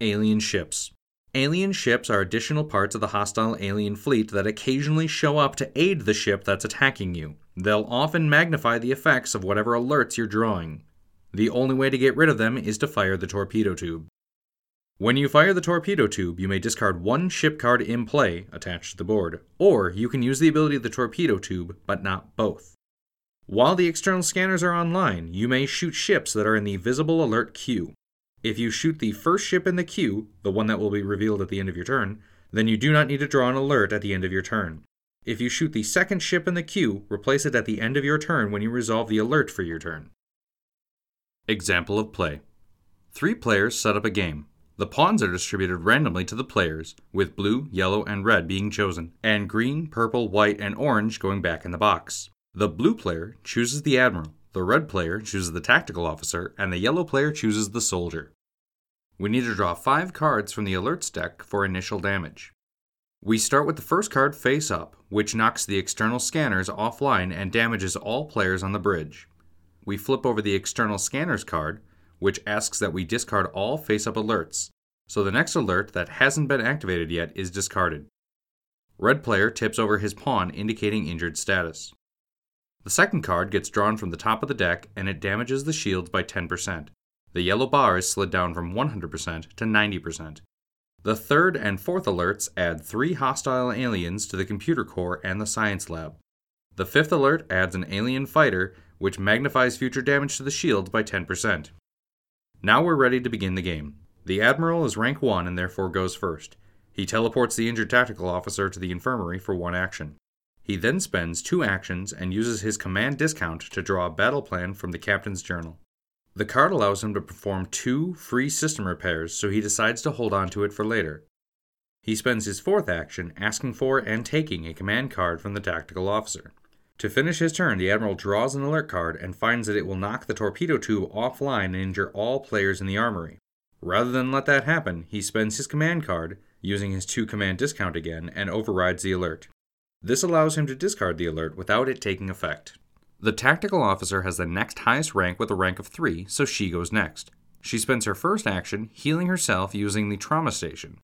Alien 0.03 0.41
ships. 0.41 0.93
Alien 1.35 1.73
ships 1.73 2.11
are 2.11 2.21
additional 2.21 2.65
parts 2.65 2.95
of 2.95 3.01
the 3.01 3.09
hostile 3.09 3.57
alien 3.61 3.97
fleet 3.97 4.31
that 4.31 4.47
occasionally 4.47 5.07
show 5.07 5.39
up 5.39 5.57
to 5.57 5.71
aid 5.75 6.03
the 6.03 6.13
ship 6.13 6.45
that's 6.45 6.67
attacking 6.67 7.15
you. 7.15 7.37
They'll 7.57 7.87
often 7.89 8.29
magnify 8.29 8.79
the 8.79 8.93
effects 8.93 9.35
of 9.35 9.43
whatever 9.43 9.73
alerts 9.73 10.19
you're 10.19 10.27
drawing. 10.27 10.83
The 11.33 11.49
only 11.49 11.75
way 11.75 11.89
to 11.89 11.97
get 11.97 12.15
rid 12.15 12.29
of 12.29 12.37
them 12.37 12.59
is 12.59 12.77
to 12.79 12.87
fire 12.87 13.17
the 13.17 13.27
torpedo 13.27 13.75
tube. 13.75 14.07
When 14.99 15.17
you 15.17 15.31
fire 15.31 15.55
the 15.55 15.63
torpedo 15.63 16.07
tube, 16.07 16.41
you 16.41 16.49
may 16.49 16.59
discard 16.59 17.03
one 17.03 17.31
ship 17.31 17.59
card 17.59 17.81
in 17.81 18.05
play 18.05 18.49
attached 18.53 18.91
to 18.91 18.97
the 18.99 19.05
board, 19.05 19.41
or 19.59 19.89
you 19.89 20.11
can 20.11 20.23
use 20.23 20.41
the 20.41 20.49
ability 20.49 20.77
of 20.77 20.83
the 20.83 20.91
torpedo 20.91 21.39
tube, 21.39 21.75
but 21.87 22.03
not 22.03 22.37
both. 22.37 22.75
While 23.47 23.75
the 23.75 23.87
external 23.87 24.23
scanners 24.23 24.63
are 24.63 24.75
online, 24.75 25.33
you 25.33 25.49
may 25.49 25.65
shoot 25.65 25.93
ships 25.93 26.35
that 26.35 26.47
are 26.47 26.57
in 26.57 26.65
the 26.65 26.77
visible 26.77 27.25
alert 27.25 27.55
queue. 27.55 27.95
If 28.43 28.59
you 28.59 28.71
shoot 28.71 28.99
the 28.99 29.13
first 29.13 29.47
ship 29.47 29.67
in 29.67 29.77
the 29.77 29.85
queue, 29.85 30.29
the 30.43 30.53
one 30.53 30.67
that 30.67 30.79
will 30.79 30.91
be 30.91 31.03
revealed 31.03 31.43
at 31.43 31.49
the 31.49 31.61
end 31.61 31.69
of 31.69 31.77
your 31.77 31.85
turn, 31.85 32.23
then 32.53 32.69
you 32.69 32.77
do 32.77 32.93
not 32.93 33.09
need 33.09 33.19
to 33.19 33.29
draw 33.29 33.49
an 33.49 33.57
alert 33.57 33.93
at 33.93 34.03
the 34.03 34.15
end 34.15 34.25
of 34.25 34.33
your 34.33 34.43
turn. 34.43 34.83
If 35.25 35.41
you 35.41 35.49
shoot 35.49 35.73
the 35.73 35.83
second 35.83 36.21
ship 36.21 36.47
in 36.47 36.55
the 36.55 36.63
queue, 36.63 37.05
replace 37.09 37.45
it 37.45 37.55
at 37.55 37.67
the 37.67 37.81
end 37.81 37.97
of 37.97 38.05
your 38.05 38.19
turn 38.19 38.53
when 38.53 38.63
you 38.63 38.71
resolve 38.71 39.09
the 39.09 39.19
alert 39.19 39.51
for 39.51 39.63
your 39.63 39.79
turn. 39.79 40.11
Example 41.49 41.99
of 41.99 42.13
play 42.13 42.41
Three 43.13 43.35
players 43.35 43.79
set 43.79 43.97
up 43.97 44.05
a 44.05 44.11
game. 44.11 44.47
The 44.77 44.87
pawns 44.87 45.23
are 45.23 45.33
distributed 45.33 45.79
randomly 45.79 46.25
to 46.27 46.35
the 46.35 46.45
players, 46.45 46.95
with 47.13 47.35
blue, 47.35 47.67
yellow, 47.71 48.05
and 48.05 48.25
red 48.25 48.47
being 48.47 48.71
chosen, 48.71 49.13
and 49.23 49.49
green, 49.49 49.87
purple, 49.87 50.29
white, 50.29 50.61
and 50.61 50.75
orange 50.77 51.19
going 51.19 51.41
back 51.41 51.65
in 51.65 51.71
the 51.71 51.79
box. 51.79 52.29
The 52.53 52.69
blue 52.69 52.95
player 52.95 53.37
chooses 53.43 53.83
the 53.83 53.99
admiral, 53.99 54.35
the 54.57 54.65
red 54.65 54.89
player 54.89 55.21
chooses 55.21 55.53
the 55.53 55.61
tactical 55.61 56.07
officer, 56.07 56.55
and 56.57 56.73
the 56.73 56.79
yellow 56.79 57.05
player 57.05 57.31
chooses 57.31 57.73
the 57.73 57.81
soldier. 57.83 58.33
We 59.19 59.29
need 59.29 59.45
to 59.45 59.55
draw 59.55 59.75
5 59.75 60.15
cards 60.15 60.51
from 60.51 60.65
the 60.65 60.73
alerts 60.73 61.13
deck 61.13 61.43
for 61.43 61.63
initial 61.63 62.01
damage. 62.01 62.55
We 63.23 63.37
start 63.37 63.67
with 63.67 63.77
the 63.77 63.83
first 63.83 64.11
card 64.11 64.35
face 64.35 64.71
up, 64.71 64.97
which 65.11 65.35
knocks 65.35 65.67
the 65.67 65.77
external 65.77 66.19
scanners 66.19 66.71
offline 66.71 67.37
and 67.37 67.53
damages 67.53 67.97
all 67.97 68.25
players 68.25 68.63
on 68.63 68.73
the 68.73 68.79
bridge. 68.79 69.29
We 69.85 69.99
flip 69.99 70.25
over 70.25 70.41
the 70.41 70.55
external 70.55 70.97
scanners 70.97 71.45
card, 71.45 71.83
which 72.19 72.41
asks 72.47 72.79
that 72.79 72.95
we 72.95 73.05
discard 73.05 73.49
all 73.49 73.77
face 73.77 74.07
up 74.07 74.15
alerts, 74.15 74.71
so 75.07 75.23
the 75.23 75.31
next 75.31 75.55
alert 75.55 75.93
that 75.93 76.09
hasn't 76.09 76.49
been 76.49 76.63
activated 76.63 77.11
yet 77.11 77.31
is 77.37 77.51
discarded. 77.51 78.07
Red 78.97 79.23
player 79.23 79.51
tips 79.51 79.79
over 79.79 79.99
his 79.99 80.15
pawn, 80.15 80.49
indicating 80.49 81.07
injured 81.07 81.37
status. 81.37 81.93
The 82.87 82.91
second 82.91 83.23
card 83.23 83.51
gets 83.51 83.69
drawn 83.69 83.97
from 83.97 84.11
the 84.11 84.17
top 84.17 84.45
of 84.45 84.49
the 84.49 84.55
deck 84.55 84.91
and 84.95 85.09
it 85.09 85.19
damages 85.19 85.65
the 85.65 85.73
shields 85.73 86.09
by 86.09 86.23
10%. 86.23 86.87
The 87.33 87.43
yellow 87.43 87.67
bar 87.67 87.99
is 87.99 88.09
slid 88.09 88.31
down 88.31 88.55
from 88.55 88.75
100% 88.75 89.55
to 89.57 89.65
90%. 89.65 90.41
The 91.03 91.17
third 91.17 91.57
and 91.57 91.81
fourth 91.81 92.05
alerts 92.05 92.49
add 92.57 92.85
three 92.85 93.15
hostile 93.15 93.73
aliens 93.73 94.29
to 94.29 94.37
the 94.37 94.45
computer 94.45 94.85
core 94.85 95.21
and 95.25 95.41
the 95.41 95.47
science 95.47 95.91
lab. 95.91 96.15
The 96.77 96.87
fifth 96.87 97.11
alert 97.11 97.45
adds 97.51 97.75
an 97.75 97.87
alien 97.91 98.25
fighter, 98.25 98.77
which 98.99 99.19
magnifies 99.19 99.77
future 99.77 100.01
damage 100.01 100.37
to 100.37 100.45
the 100.45 100.53
shields 100.53 100.89
by 100.89 101.03
10%. 101.03 101.71
Now 102.63 102.85
we're 102.85 102.95
ready 102.95 103.21
to 103.21 103.29
begin 103.29 103.57
the 103.57 103.63
game. 103.63 103.97
The 104.27 104.41
Admiral 104.41 104.85
is 104.85 104.97
rank 104.97 105.21
1 105.21 105.49
and 105.49 105.59
therefore 105.59 105.89
goes 105.89 106.15
first. 106.15 106.57
He 106.93 107.05
teleports 107.05 107.57
the 107.57 107.69
injured 107.69 107.91
tactical 107.91 108.29
officer 108.29 108.71
to 108.71 108.79
the 108.79 108.93
infirmary 108.93 109.41
for 109.41 109.57
one 109.57 109.75
action. 109.75 110.15
He 110.67 110.75
then 110.75 110.99
spends 110.99 111.43
two 111.43 111.63
actions 111.63 112.13
and 112.13 112.35
uses 112.35 112.63
his 112.63 112.77
command 112.77 113.19
discount 113.19 113.61
to 113.61 113.83
draw 113.83 114.07
a 114.07 114.11
battle 114.11 114.43
plan 114.43 114.75
from 114.75 114.91
the 114.91 114.99
captain's 114.99 115.41
journal. 115.41 115.79
The 116.35 116.45
card 116.45 116.73
allows 116.73 117.05
him 117.05 117.15
to 117.15 117.21
perform 117.21 117.67
two 117.67 118.15
free 118.15 118.49
system 118.49 118.85
repairs, 118.85 119.33
so 119.33 119.49
he 119.49 119.61
decides 119.61 120.03
to 120.03 120.11
hold 120.11 120.35
on 120.35 120.49
to 120.49 120.65
it 120.65 120.73
for 120.73 120.85
later. 120.85 121.23
He 122.03 122.17
spends 122.17 122.47
his 122.47 122.59
fourth 122.59 122.89
action 122.89 123.33
asking 123.37 123.75
for 123.75 123.99
and 124.01 124.27
taking 124.27 124.67
a 124.67 124.75
command 124.75 125.13
card 125.13 125.41
from 125.41 125.55
the 125.55 125.61
tactical 125.61 126.09
officer. 126.09 126.53
To 126.99 127.09
finish 127.09 127.39
his 127.39 127.53
turn, 127.53 127.79
the 127.79 127.91
Admiral 127.91 128.17
draws 128.17 128.57
an 128.57 128.63
alert 128.65 128.89
card 128.89 129.15
and 129.15 129.37
finds 129.37 129.69
that 129.69 129.77
it 129.77 129.87
will 129.87 129.95
knock 129.95 130.27
the 130.27 130.35
torpedo 130.35 130.79
tube 130.79 131.13
offline 131.13 131.67
and 131.67 131.77
injure 131.77 132.11
all 132.11 132.41
players 132.41 132.81
in 132.81 132.89
the 132.89 132.99
armory. 132.99 133.39
Rather 133.81 134.11
than 134.11 134.33
let 134.33 134.47
that 134.47 134.65
happen, 134.65 135.05
he 135.07 135.23
spends 135.23 135.59
his 135.59 135.69
command 135.69 136.05
card, 136.05 136.39
using 136.61 136.91
his 136.91 137.07
two 137.07 137.25
command 137.25 137.57
discount 137.57 137.95
again, 137.95 138.33
and 138.35 138.51
overrides 138.51 139.05
the 139.05 139.13
alert. 139.13 139.47
This 140.07 140.23
allows 140.23 140.57
him 140.57 140.69
to 140.69 140.77
discard 140.77 141.19
the 141.19 141.27
alert 141.27 141.57
without 141.57 141.89
it 141.89 142.01
taking 142.01 142.31
effect. 142.31 142.79
The 143.19 143.33
tactical 143.33 143.83
officer 143.83 144.23
has 144.23 144.37
the 144.37 144.47
next 144.47 144.79
highest 144.79 145.17
rank 145.17 145.41
with 145.41 145.51
a 145.51 145.57
rank 145.57 145.81
of 145.81 145.89
3, 145.89 146.27
so 146.29 146.45
she 146.45 146.71
goes 146.71 146.93
next. 146.93 147.33
She 147.61 147.77
spends 147.77 148.05
her 148.05 148.15
first 148.15 148.47
action 148.47 148.89
healing 148.93 149.27
herself 149.27 149.75
using 149.75 150.09
the 150.09 150.17
trauma 150.17 150.53
station. 150.53 151.01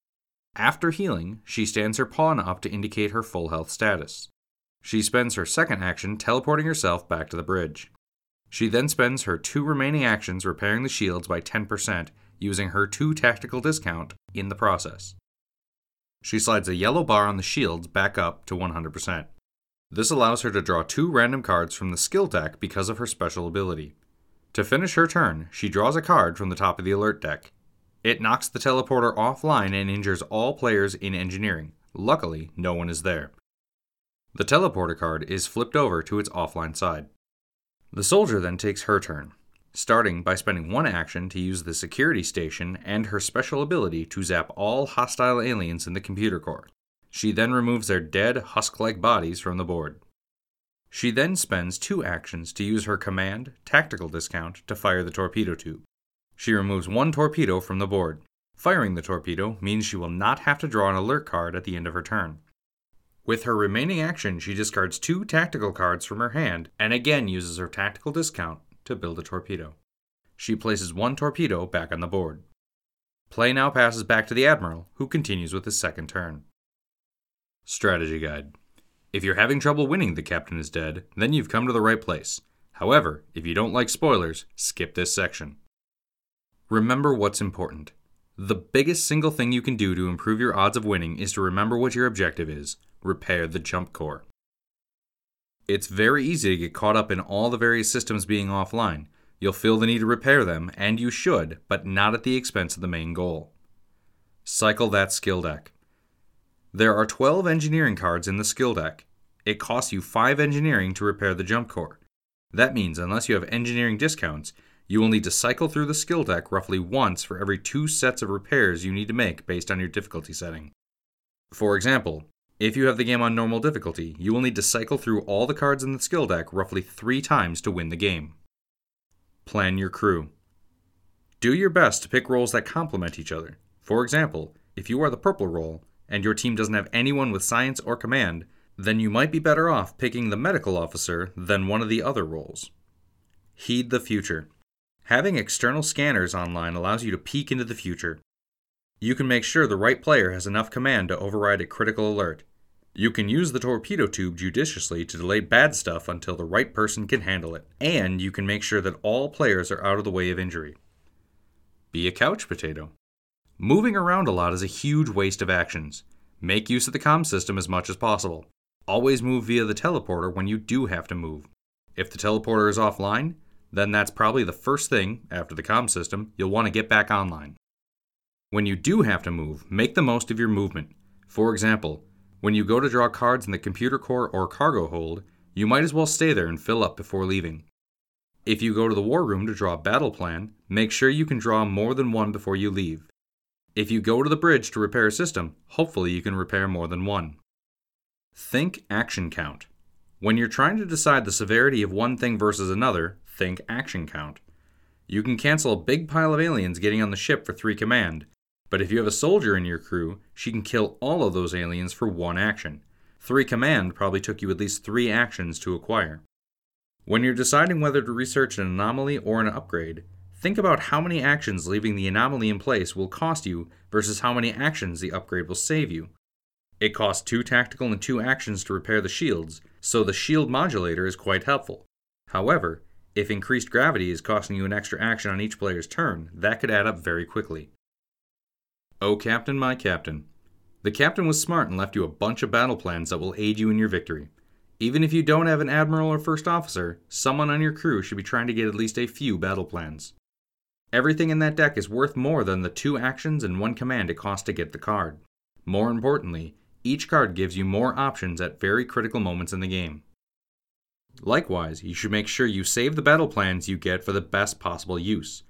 After 0.55 0.93
healing, 0.93 1.41
she 1.43 1.67
stands 1.67 1.99
her 1.99 2.07
pawn 2.07 2.39
up 2.39 2.61
to 2.61 2.71
indicate 2.71 3.11
her 3.11 3.25
full 3.25 3.49
health 3.49 3.73
status. 3.73 4.29
She 4.83 5.03
spends 5.03 5.35
her 5.35 5.47
second 5.47 5.83
action 5.83 6.17
teleporting 6.17 6.67
herself 6.67 7.09
back 7.09 7.29
to 7.31 7.37
the 7.37 7.43
bridge. 7.43 7.91
She 8.51 8.69
then 8.69 8.89
spends 8.89 9.25
her 9.25 9.37
two 9.37 9.65
remaining 9.65 10.05
actions 10.05 10.47
repairing 10.47 10.85
the 10.85 10.89
shields 10.89 11.27
by 11.27 11.41
10%, 11.41 12.11
using 12.39 12.69
her 12.69 12.87
2 12.87 13.15
tactical 13.15 13.61
discount 13.61 14.15
in 14.33 14.49
the 14.49 14.55
process. 14.55 15.17
She 16.23 16.39
slides 16.39 16.69
a 16.69 16.75
yellow 16.75 17.03
bar 17.03 17.27
on 17.27 17.37
the 17.37 17.43
shields 17.43 17.89
back 17.89 18.17
up 18.17 18.47
to 18.47 18.57
100%. 18.57 19.27
This 19.91 20.11
allows 20.11 20.43
her 20.43 20.51
to 20.53 20.63
draw 20.63 20.83
two 20.83 21.11
random 21.11 21.43
cards 21.43 21.75
from 21.75 21.91
the 21.91 21.99
skill 21.99 22.27
deck 22.27 22.61
because 22.61 22.89
of 22.89 22.99
her 22.99 23.07
special 23.07 23.47
ability. 23.47 23.95
To 24.55 24.65
finish 24.65 24.95
her 24.95 25.07
turn, 25.07 25.49
she 25.51 25.69
draws 25.69 25.97
a 25.97 26.03
card 26.03 26.39
from 26.39 26.49
the 26.49 26.57
top 26.57 26.79
of 26.79 26.85
the 26.85 26.93
alert 26.93 27.21
deck. 27.21 27.53
It 28.05 28.21
knocks 28.21 28.49
the 28.49 28.59
teleporter 28.59 29.15
offline 29.15 29.75
and 29.75 29.91
injures 29.91 30.23
all 30.23 30.55
players 30.55 30.95
in 30.95 31.15
engineering. 31.15 31.73
Luckily, 31.93 32.51
no 32.57 32.73
one 32.73 32.89
is 32.89 33.03
there. 33.03 33.33
The 34.35 34.45
teleporter 34.45 34.99
card 34.99 35.29
is 35.31 35.47
flipped 35.47 35.77
over 35.77 36.03
to 36.05 36.19
its 36.19 36.29
offline 36.31 36.77
side. 36.77 37.07
The 37.93 38.05
soldier 38.05 38.41
then 38.41 38.57
takes 38.57 38.85
her 38.85 38.99
turn, 38.99 39.33
starting 39.75 40.23
by 40.23 40.35
spending 40.35 40.71
one 40.71 40.87
action 40.87 41.29
to 41.31 41.41
use 41.41 41.63
the 41.63 41.75
security 41.75 42.23
station 42.23 42.79
and 42.85 43.07
her 43.07 43.21
special 43.21 43.63
ability 43.63 44.05
to 44.05 44.23
zap 44.23 44.51
all 44.57 44.87
hostile 44.87 45.41
aliens 45.41 45.87
in 45.87 45.93
the 45.93 46.01
computer 46.01 46.39
core. 46.39 46.69
She 47.11 47.33
then 47.33 47.53
removes 47.53 47.89
their 47.89 48.01
dead, 48.01 48.39
husk 48.39 48.81
like 48.81 49.01
bodies 49.01 49.41
from 49.41 49.57
the 49.57 49.65
board. 49.65 50.01
She 50.91 51.11
then 51.11 51.37
spends 51.37 51.79
two 51.79 52.05
actions 52.05 52.53
to 52.55 52.65
use 52.65 52.85
her 52.85 52.99
command, 52.99 53.53
tactical 53.65 54.09
discount, 54.09 54.67
to 54.67 54.77
fire 54.77 55.03
the 55.03 55.11
torpedo 55.11 55.55
tube. 55.55 55.83
She 56.37 56.53
removes 56.53 56.89
one 56.89 57.13
torpedo 57.13 57.61
from 57.61 57.79
the 57.79 57.87
board. 57.87 58.21
Firing 58.57 58.95
the 58.95 59.03
torpedo 59.03 59.57
means 59.61 59.87
she 59.87 59.97
will 59.97 60.11
not 60.11 60.41
have 60.41 60.59
to 60.59 60.69
draw 60.69 60.91
an 60.91 60.97
alert 60.97 61.25
card 61.25 61.57
at 61.57 61.65
the 61.65 61.77
end 61.77 61.87
of 61.87 61.95
her 61.95 62.03
turn. 62.03 62.41
With 63.25 63.45
her 63.45 63.57
remaining 63.57 64.01
action, 64.01 64.39
she 64.39 64.53
discards 64.53 64.99
two 64.99 65.25
tactical 65.25 65.73
cards 65.73 66.05
from 66.05 66.19
her 66.19 66.31
hand 66.31 66.69
and 66.79 66.93
again 66.93 67.29
uses 67.29 67.57
her 67.57 67.69
tactical 67.69 68.13
discount 68.13 68.61
to 68.85 68.97
build 68.97 69.19
a 69.19 69.23
torpedo. 69.23 69.75
She 70.37 70.57
places 70.57 70.93
one 70.93 71.17
torpedo 71.17 71.67
back 71.67 71.93
on 71.93 72.01
the 72.01 72.07
board. 72.07 72.43
Play 73.31 73.53
now 73.53 73.71
passes 73.71 74.03
back 74.03 74.27
to 74.27 74.35
the 74.35 74.47
Admiral, 74.47 74.89
who 74.95 75.07
continues 75.07 75.55
with 75.55 75.65
his 75.65 75.79
second 75.79 76.09
turn. 76.09 76.45
Strategy 77.65 78.19
Guide 78.19 78.55
If 79.13 79.25
you're 79.25 79.37
having 79.37 79.61
trouble 79.61 79.87
winning 79.87 80.15
The 80.15 80.23
Captain 80.23 80.59
is 80.59 80.69
Dead, 80.69 81.05
then 81.17 81.33
you've 81.33 81.49
come 81.49 81.67
to 81.67 81.73
the 81.73 81.81
right 81.81 82.01
place. 82.01 82.41
However, 82.73 83.25
if 83.35 83.47
you 83.47 83.55
don't 83.55 83.73
like 83.73 83.89
spoilers, 83.89 84.47
skip 84.57 84.95
this 84.95 85.15
section. 85.15 85.57
Remember 86.69 87.15
what's 87.15 87.41
important. 87.41 87.93
The 88.37 88.55
biggest 88.55 89.07
single 89.07 89.31
thing 89.31 89.53
you 89.53 89.63
can 89.63 89.77
do 89.77 89.95
to 89.95 90.09
improve 90.09 90.41
your 90.41 90.57
odds 90.57 90.77
of 90.77 90.85
winning 90.85 91.19
is 91.19 91.35
to 91.35 91.41
remember 91.41 91.79
what 91.79 91.95
your 91.95 92.07
objective 92.07 92.51
is 92.51 92.77
repair 93.03 93.47
the 93.47 93.59
jump 93.59 93.93
core. 93.93 94.25
It's 95.69 95.87
very 95.87 96.25
easy 96.25 96.51
to 96.51 96.57
get 96.57 96.75
caught 96.75 96.97
up 96.97 97.11
in 97.11 97.21
all 97.21 97.49
the 97.49 97.57
various 97.57 97.91
systems 97.91 98.27
being 98.27 98.49
offline. 98.49 99.07
You'll 99.41 99.53
feel 99.53 99.79
the 99.79 99.87
need 99.87 100.01
to 100.01 100.07
repair 100.07 100.45
them, 100.45 100.71
and 100.77 101.01
you 101.01 101.11
should, 101.11 101.59
but 101.69 101.87
not 101.87 102.15
at 102.15 102.23
the 102.23 102.37
expense 102.37 102.75
of 102.75 102.83
the 102.83 102.89
main 102.89 103.13
goal. 103.13 103.53
Cycle 104.45 104.89
that 104.91 105.13
skill 105.13 105.41
deck. 105.43 105.73
There 106.75 106.97
are 106.97 107.07
12 107.07 107.47
engineering 107.47 107.97
cards 107.97 108.27
in 108.27 108.37
the 108.37 108.45
skill 108.45 108.75
deck. 108.75 109.05
It 109.45 109.61
costs 109.61 109.93
you 109.93 110.01
5 110.01 110.41
engineering 110.41 110.95
to 110.95 111.05
repair 111.05 111.35
the 111.35 111.45
jump 111.45 111.69
core. 111.69 112.01
That 112.53 112.75
means, 112.75 112.99
unless 112.99 113.29
you 113.29 113.35
have 113.35 113.49
engineering 113.49 113.99
discounts, 113.99 114.53
you 114.89 115.01
will 115.01 115.09
need 115.09 115.25
to 115.25 115.31
cycle 115.31 115.69
through 115.69 115.87
the 115.87 115.95
skill 115.95 116.25
deck 116.25 116.53
roughly 116.53 116.79
once 116.79 117.23
for 117.25 117.39
every 117.39 117.59
two 117.59 117.89
sets 117.89 118.21
of 118.21 118.29
repairs 118.29 118.85
you 118.85 118.93
need 118.93 119.09
to 119.09 119.15
make 119.15 119.47
based 119.47 119.71
on 119.71 119.79
your 119.79 119.89
difficulty 119.89 120.33
setting. 120.33 120.73
For 121.53 121.77
example, 121.77 122.25
if 122.63 122.77
you 122.77 122.87
have 122.87 122.97
the 122.97 123.03
game 123.03 123.21
on 123.21 123.35
normal 123.35 123.59
difficulty, 123.59 124.15
you 124.21 124.33
will 124.33 124.41
need 124.41 124.55
to 124.55 124.63
cycle 124.63 124.97
through 124.97 125.23
all 125.23 125.49
the 125.49 125.55
cards 125.55 125.83
in 125.83 125.93
the 125.93 125.99
skill 125.99 126.27
deck 126.27 126.53
roughly 126.53 126.81
three 126.81 127.21
times 127.21 127.61
to 127.61 127.73
win 127.73 127.89
the 127.89 127.97
game. 127.97 128.35
Plan 129.45 129.79
your 129.79 129.89
crew. 129.89 130.29
Do 131.41 131.53
your 131.53 131.71
best 131.71 132.05
to 132.05 132.09
pick 132.09 132.29
roles 132.29 132.53
that 132.53 132.65
complement 132.65 133.19
each 133.19 133.33
other. 133.33 133.59
For 133.81 134.05
example, 134.05 134.55
if 134.77 134.89
you 134.89 135.03
are 135.03 135.11
the 135.11 135.17
purple 135.17 135.49
role 135.49 135.83
and 136.09 136.23
your 136.23 136.35
team 136.35 136.55
doesn't 136.55 136.73
have 136.73 136.89
anyone 136.93 137.33
with 137.33 137.43
science 137.43 137.81
or 137.81 137.97
command, 137.97 138.45
then 138.79 139.01
you 139.01 139.11
might 139.11 139.33
be 139.33 139.41
better 139.41 139.69
off 139.69 139.99
picking 139.99 140.31
the 140.31 140.37
medical 140.37 140.79
officer 140.79 141.33
than 141.37 141.67
one 141.67 141.83
of 141.83 141.89
the 141.89 142.01
other 142.01 142.25
roles. 142.25 142.71
Heed 143.57 143.91
the 143.91 143.99
future. 143.99 144.49
Having 145.07 145.35
external 145.35 145.83
scanners 145.83 146.33
online 146.33 146.77
allows 146.77 147.03
you 147.03 147.11
to 147.11 147.19
peek 147.19 147.51
into 147.51 147.65
the 147.65 147.75
future. 147.75 148.21
You 149.01 149.17
can 149.17 149.27
make 149.27 149.43
sure 149.43 149.67
the 149.67 149.75
right 149.75 150.01
player 150.01 150.31
has 150.31 150.47
enough 150.47 150.71
command 150.71 151.09
to 151.09 151.19
override 151.19 151.61
a 151.61 151.67
critical 151.67 152.09
alert. 152.09 152.45
You 152.95 153.11
can 153.11 153.31
use 153.31 153.53
the 153.53 153.59
torpedo 153.59 154.07
tube 154.07 154.37
judiciously 154.37 155.07
to 155.07 155.17
delay 155.17 155.41
bad 155.41 155.75
stuff 155.75 156.09
until 156.09 156.37
the 156.37 156.45
right 156.45 156.75
person 156.75 157.07
can 157.07 157.23
handle 157.23 157.55
it, 157.55 157.67
and 157.81 158.21
you 158.21 158.31
can 158.31 158.47
make 158.47 158.63
sure 158.63 158.83
that 158.83 158.99
all 159.03 159.31
players 159.31 159.71
are 159.71 159.83
out 159.83 159.97
of 159.97 160.05
the 160.05 160.11
way 160.11 160.31
of 160.31 160.39
injury. 160.39 160.77
Be 161.91 162.07
a 162.07 162.13
couch 162.13 162.49
potato. 162.49 162.91
Moving 163.57 163.97
around 163.97 164.29
a 164.29 164.33
lot 164.33 164.53
is 164.53 164.63
a 164.63 164.67
huge 164.67 165.09
waste 165.09 165.41
of 165.41 165.49
actions. 165.49 166.05
Make 166.41 166.69
use 166.69 166.87
of 166.87 166.93
the 166.93 166.99
comm 166.99 167.25
system 167.25 167.57
as 167.57 167.69
much 167.69 167.89
as 167.89 167.97
possible. 167.97 168.45
Always 168.87 169.23
move 169.23 169.45
via 169.45 169.65
the 169.65 169.75
teleporter 169.75 170.35
when 170.35 170.47
you 170.47 170.59
do 170.59 170.87
have 170.87 171.09
to 171.09 171.15
move. 171.15 171.49
If 171.97 172.11
the 172.11 172.19
teleporter 172.19 172.69
is 172.69 172.79
offline, 172.79 173.37
then 173.73 173.91
that's 173.91 174.11
probably 174.11 174.45
the 174.45 174.53
first 174.53 174.91
thing, 174.91 175.27
after 175.31 175.55
the 175.55 175.63
comm 175.63 175.89
system, 175.89 176.33
you'll 176.37 176.51
want 176.51 176.67
to 176.67 176.71
get 176.71 176.91
back 176.91 177.11
online. 177.11 177.57
When 178.51 178.67
you 178.67 178.77
do 178.77 179.01
have 179.01 179.23
to 179.23 179.31
move, 179.31 179.71
make 179.71 179.95
the 179.95 180.03
most 180.03 180.31
of 180.31 180.39
your 180.39 180.49
movement. 180.49 180.91
For 181.27 181.53
example, 181.53 182.05
when 182.43 182.55
you 182.55 182.65
go 182.65 182.81
to 182.81 182.89
draw 182.89 183.09
cards 183.09 183.47
in 183.47 183.53
the 183.53 183.59
computer 183.59 184.01
core 184.01 184.29
or 184.29 184.49
cargo 184.49 184.89
hold, 184.89 185.23
you 185.55 185.65
might 185.65 185.85
as 185.85 185.95
well 185.95 186.07
stay 186.07 186.33
there 186.33 186.49
and 186.49 186.61
fill 186.61 186.83
up 186.83 186.97
before 186.97 187.25
leaving. 187.25 187.63
If 188.45 188.61
you 188.61 188.75
go 188.75 188.89
to 188.89 188.95
the 188.97 189.01
war 189.01 189.25
room 189.25 189.47
to 189.47 189.55
draw 189.55 189.75
a 189.75 189.79
battle 189.79 190.11
plan, 190.11 190.51
make 190.69 190.91
sure 190.91 191.09
you 191.09 191.25
can 191.25 191.39
draw 191.39 191.65
more 191.65 191.95
than 191.95 192.11
one 192.11 192.33
before 192.33 192.57
you 192.57 192.69
leave. 192.69 193.07
If 193.77 193.93
you 193.93 194.01
go 194.01 194.25
to 194.25 194.29
the 194.29 194.37
bridge 194.37 194.73
to 194.73 194.81
repair 194.81 195.07
a 195.07 195.13
system, 195.13 195.55
hopefully 195.69 196.11
you 196.11 196.21
can 196.21 196.35
repair 196.35 196.67
more 196.67 196.89
than 196.89 197.07
one. 197.07 197.37
Think 198.35 198.85
action 198.91 199.31
count. 199.31 199.67
When 200.19 200.37
you're 200.37 200.49
trying 200.49 200.79
to 200.79 200.85
decide 200.85 201.25
the 201.25 201.31
severity 201.31 201.81
of 201.81 201.93
one 201.93 202.17
thing 202.17 202.37
versus 202.37 202.71
another, 202.71 203.19
think 203.25 203.61
action 203.69 204.05
count. 204.05 204.41
You 205.07 205.23
can 205.23 205.39
cancel 205.39 205.75
a 205.75 205.77
big 205.77 206.09
pile 206.09 206.35
of 206.35 206.41
aliens 206.41 206.81
getting 206.81 207.01
on 207.01 207.11
the 207.13 207.17
ship 207.17 207.47
for 207.47 207.53
3 207.53 207.77
command, 207.77 208.27
but 208.73 208.81
if 208.81 208.91
you 208.91 208.97
have 208.97 209.07
a 209.07 209.11
soldier 209.11 209.55
in 209.55 209.67
your 209.67 209.79
crew, 209.79 210.19
she 210.33 210.51
can 210.51 210.63
kill 210.63 210.97
all 210.99 211.25
of 211.25 211.35
those 211.35 211.55
aliens 211.55 211.93
for 211.93 212.09
1 212.09 212.39
action. 212.39 212.83
3 213.21 213.45
command 213.45 213.95
probably 213.95 214.19
took 214.19 214.41
you 214.41 214.51
at 214.51 214.57
least 214.57 214.83
3 214.83 215.11
actions 215.11 215.59
to 215.59 215.75
acquire. 215.75 216.23
When 217.05 217.23
you're 217.23 217.35
deciding 217.35 217.83
whether 217.83 218.01
to 218.01 218.11
research 218.11 218.57
an 218.57 218.67
anomaly 218.67 219.19
or 219.19 219.43
an 219.43 219.49
upgrade, 219.49 220.05
think 220.35 220.57
about 220.57 220.85
how 220.85 221.03
many 221.03 221.23
actions 221.23 221.69
leaving 221.69 221.97
the 221.97 222.09
anomaly 222.09 222.49
in 222.49 222.59
place 222.59 222.97
will 222.97 223.09
cost 223.09 223.45
you 223.45 223.69
versus 223.91 224.21
how 224.21 224.33
many 224.33 224.51
actions 224.51 225.03
the 225.03 225.13
upgrade 225.13 225.49
will 225.49 225.55
save 225.55 225.93
you. 225.93 226.09
It 226.81 226.95
costs 226.95 227.23
2 227.25 227.43
tactical 227.43 227.93
and 227.93 228.01
2 228.01 228.23
actions 228.23 228.65
to 228.65 228.73
repair 228.73 229.03
the 229.03 229.09
shields, 229.11 229.61
so 229.83 230.03
the 230.03 230.15
shield 230.15 230.49
modulator 230.49 231.05
is 231.05 231.15
quite 231.15 231.45
helpful. 231.45 231.85
However, 232.29 232.83
if 233.15 233.31
increased 233.31 233.71
gravity 233.71 234.11
is 234.11 234.23
costing 234.23 234.57
you 234.57 234.65
an 234.65 234.73
extra 234.73 234.99
action 234.99 235.31
on 235.31 235.43
each 235.43 235.59
player's 235.59 235.87
turn, 235.87 236.31
that 236.33 236.59
could 236.59 236.71
add 236.71 236.87
up 236.87 237.01
very 237.01 237.27
quickly. 237.27 237.69
Oh, 239.03 239.17
Captain, 239.17 239.59
my 239.59 239.75
Captain. 239.75 240.27
The 240.85 240.93
Captain 240.93 241.27
was 241.27 241.43
smart 241.43 241.69
and 241.69 241.77
left 241.77 241.97
you 241.97 242.05
a 242.05 242.09
bunch 242.09 242.45
of 242.45 242.53
battle 242.53 242.77
plans 242.77 243.11
that 243.11 243.19
will 243.19 243.35
aid 243.37 243.59
you 243.59 243.69
in 243.69 243.77
your 243.77 243.89
victory. 243.89 244.29
Even 244.79 245.03
if 245.03 245.13
you 245.13 245.25
don't 245.25 245.49
have 245.49 245.61
an 245.61 245.69
Admiral 245.69 246.07
or 246.07 246.21
First 246.21 246.47
Officer, 246.47 247.01
someone 247.09 247.51
on 247.51 247.61
your 247.61 247.73
crew 247.73 248.01
should 248.01 248.17
be 248.17 248.23
trying 248.23 248.47
to 248.47 248.53
get 248.53 248.69
at 248.69 248.77
least 248.77 248.97
a 249.01 249.09
few 249.09 249.39
battle 249.39 249.65
plans. 249.65 250.13
Everything 250.93 251.31
in 251.31 251.41
that 251.41 251.57
deck 251.57 251.77
is 251.77 251.89
worth 251.89 252.15
more 252.15 252.45
than 252.45 252.63
the 252.63 252.69
two 252.69 252.97
actions 252.97 253.43
and 253.43 253.59
one 253.59 253.75
command 253.75 254.09
it 254.09 254.15
costs 254.15 254.47
to 254.47 254.53
get 254.53 254.71
the 254.71 254.79
card. 254.79 255.19
More 255.67 255.91
importantly, 255.91 256.55
each 256.85 257.09
card 257.09 257.35
gives 257.35 257.57
you 257.57 257.65
more 257.65 257.99
options 257.99 258.41
at 258.41 258.61
very 258.61 258.85
critical 258.85 259.19
moments 259.19 259.53
in 259.53 259.59
the 259.59 259.67
game. 259.67 260.05
Likewise, 261.23 261.83
you 261.83 261.93
should 261.93 262.13
make 262.13 262.29
sure 262.29 262.47
you 262.47 262.63
save 262.63 262.95
the 262.95 263.03
battle 263.03 263.27
plans 263.27 263.69
you 263.69 263.77
get 263.77 264.05
for 264.05 264.13
the 264.13 264.21
best 264.21 264.61
possible 264.61 264.97
use. 264.97 265.43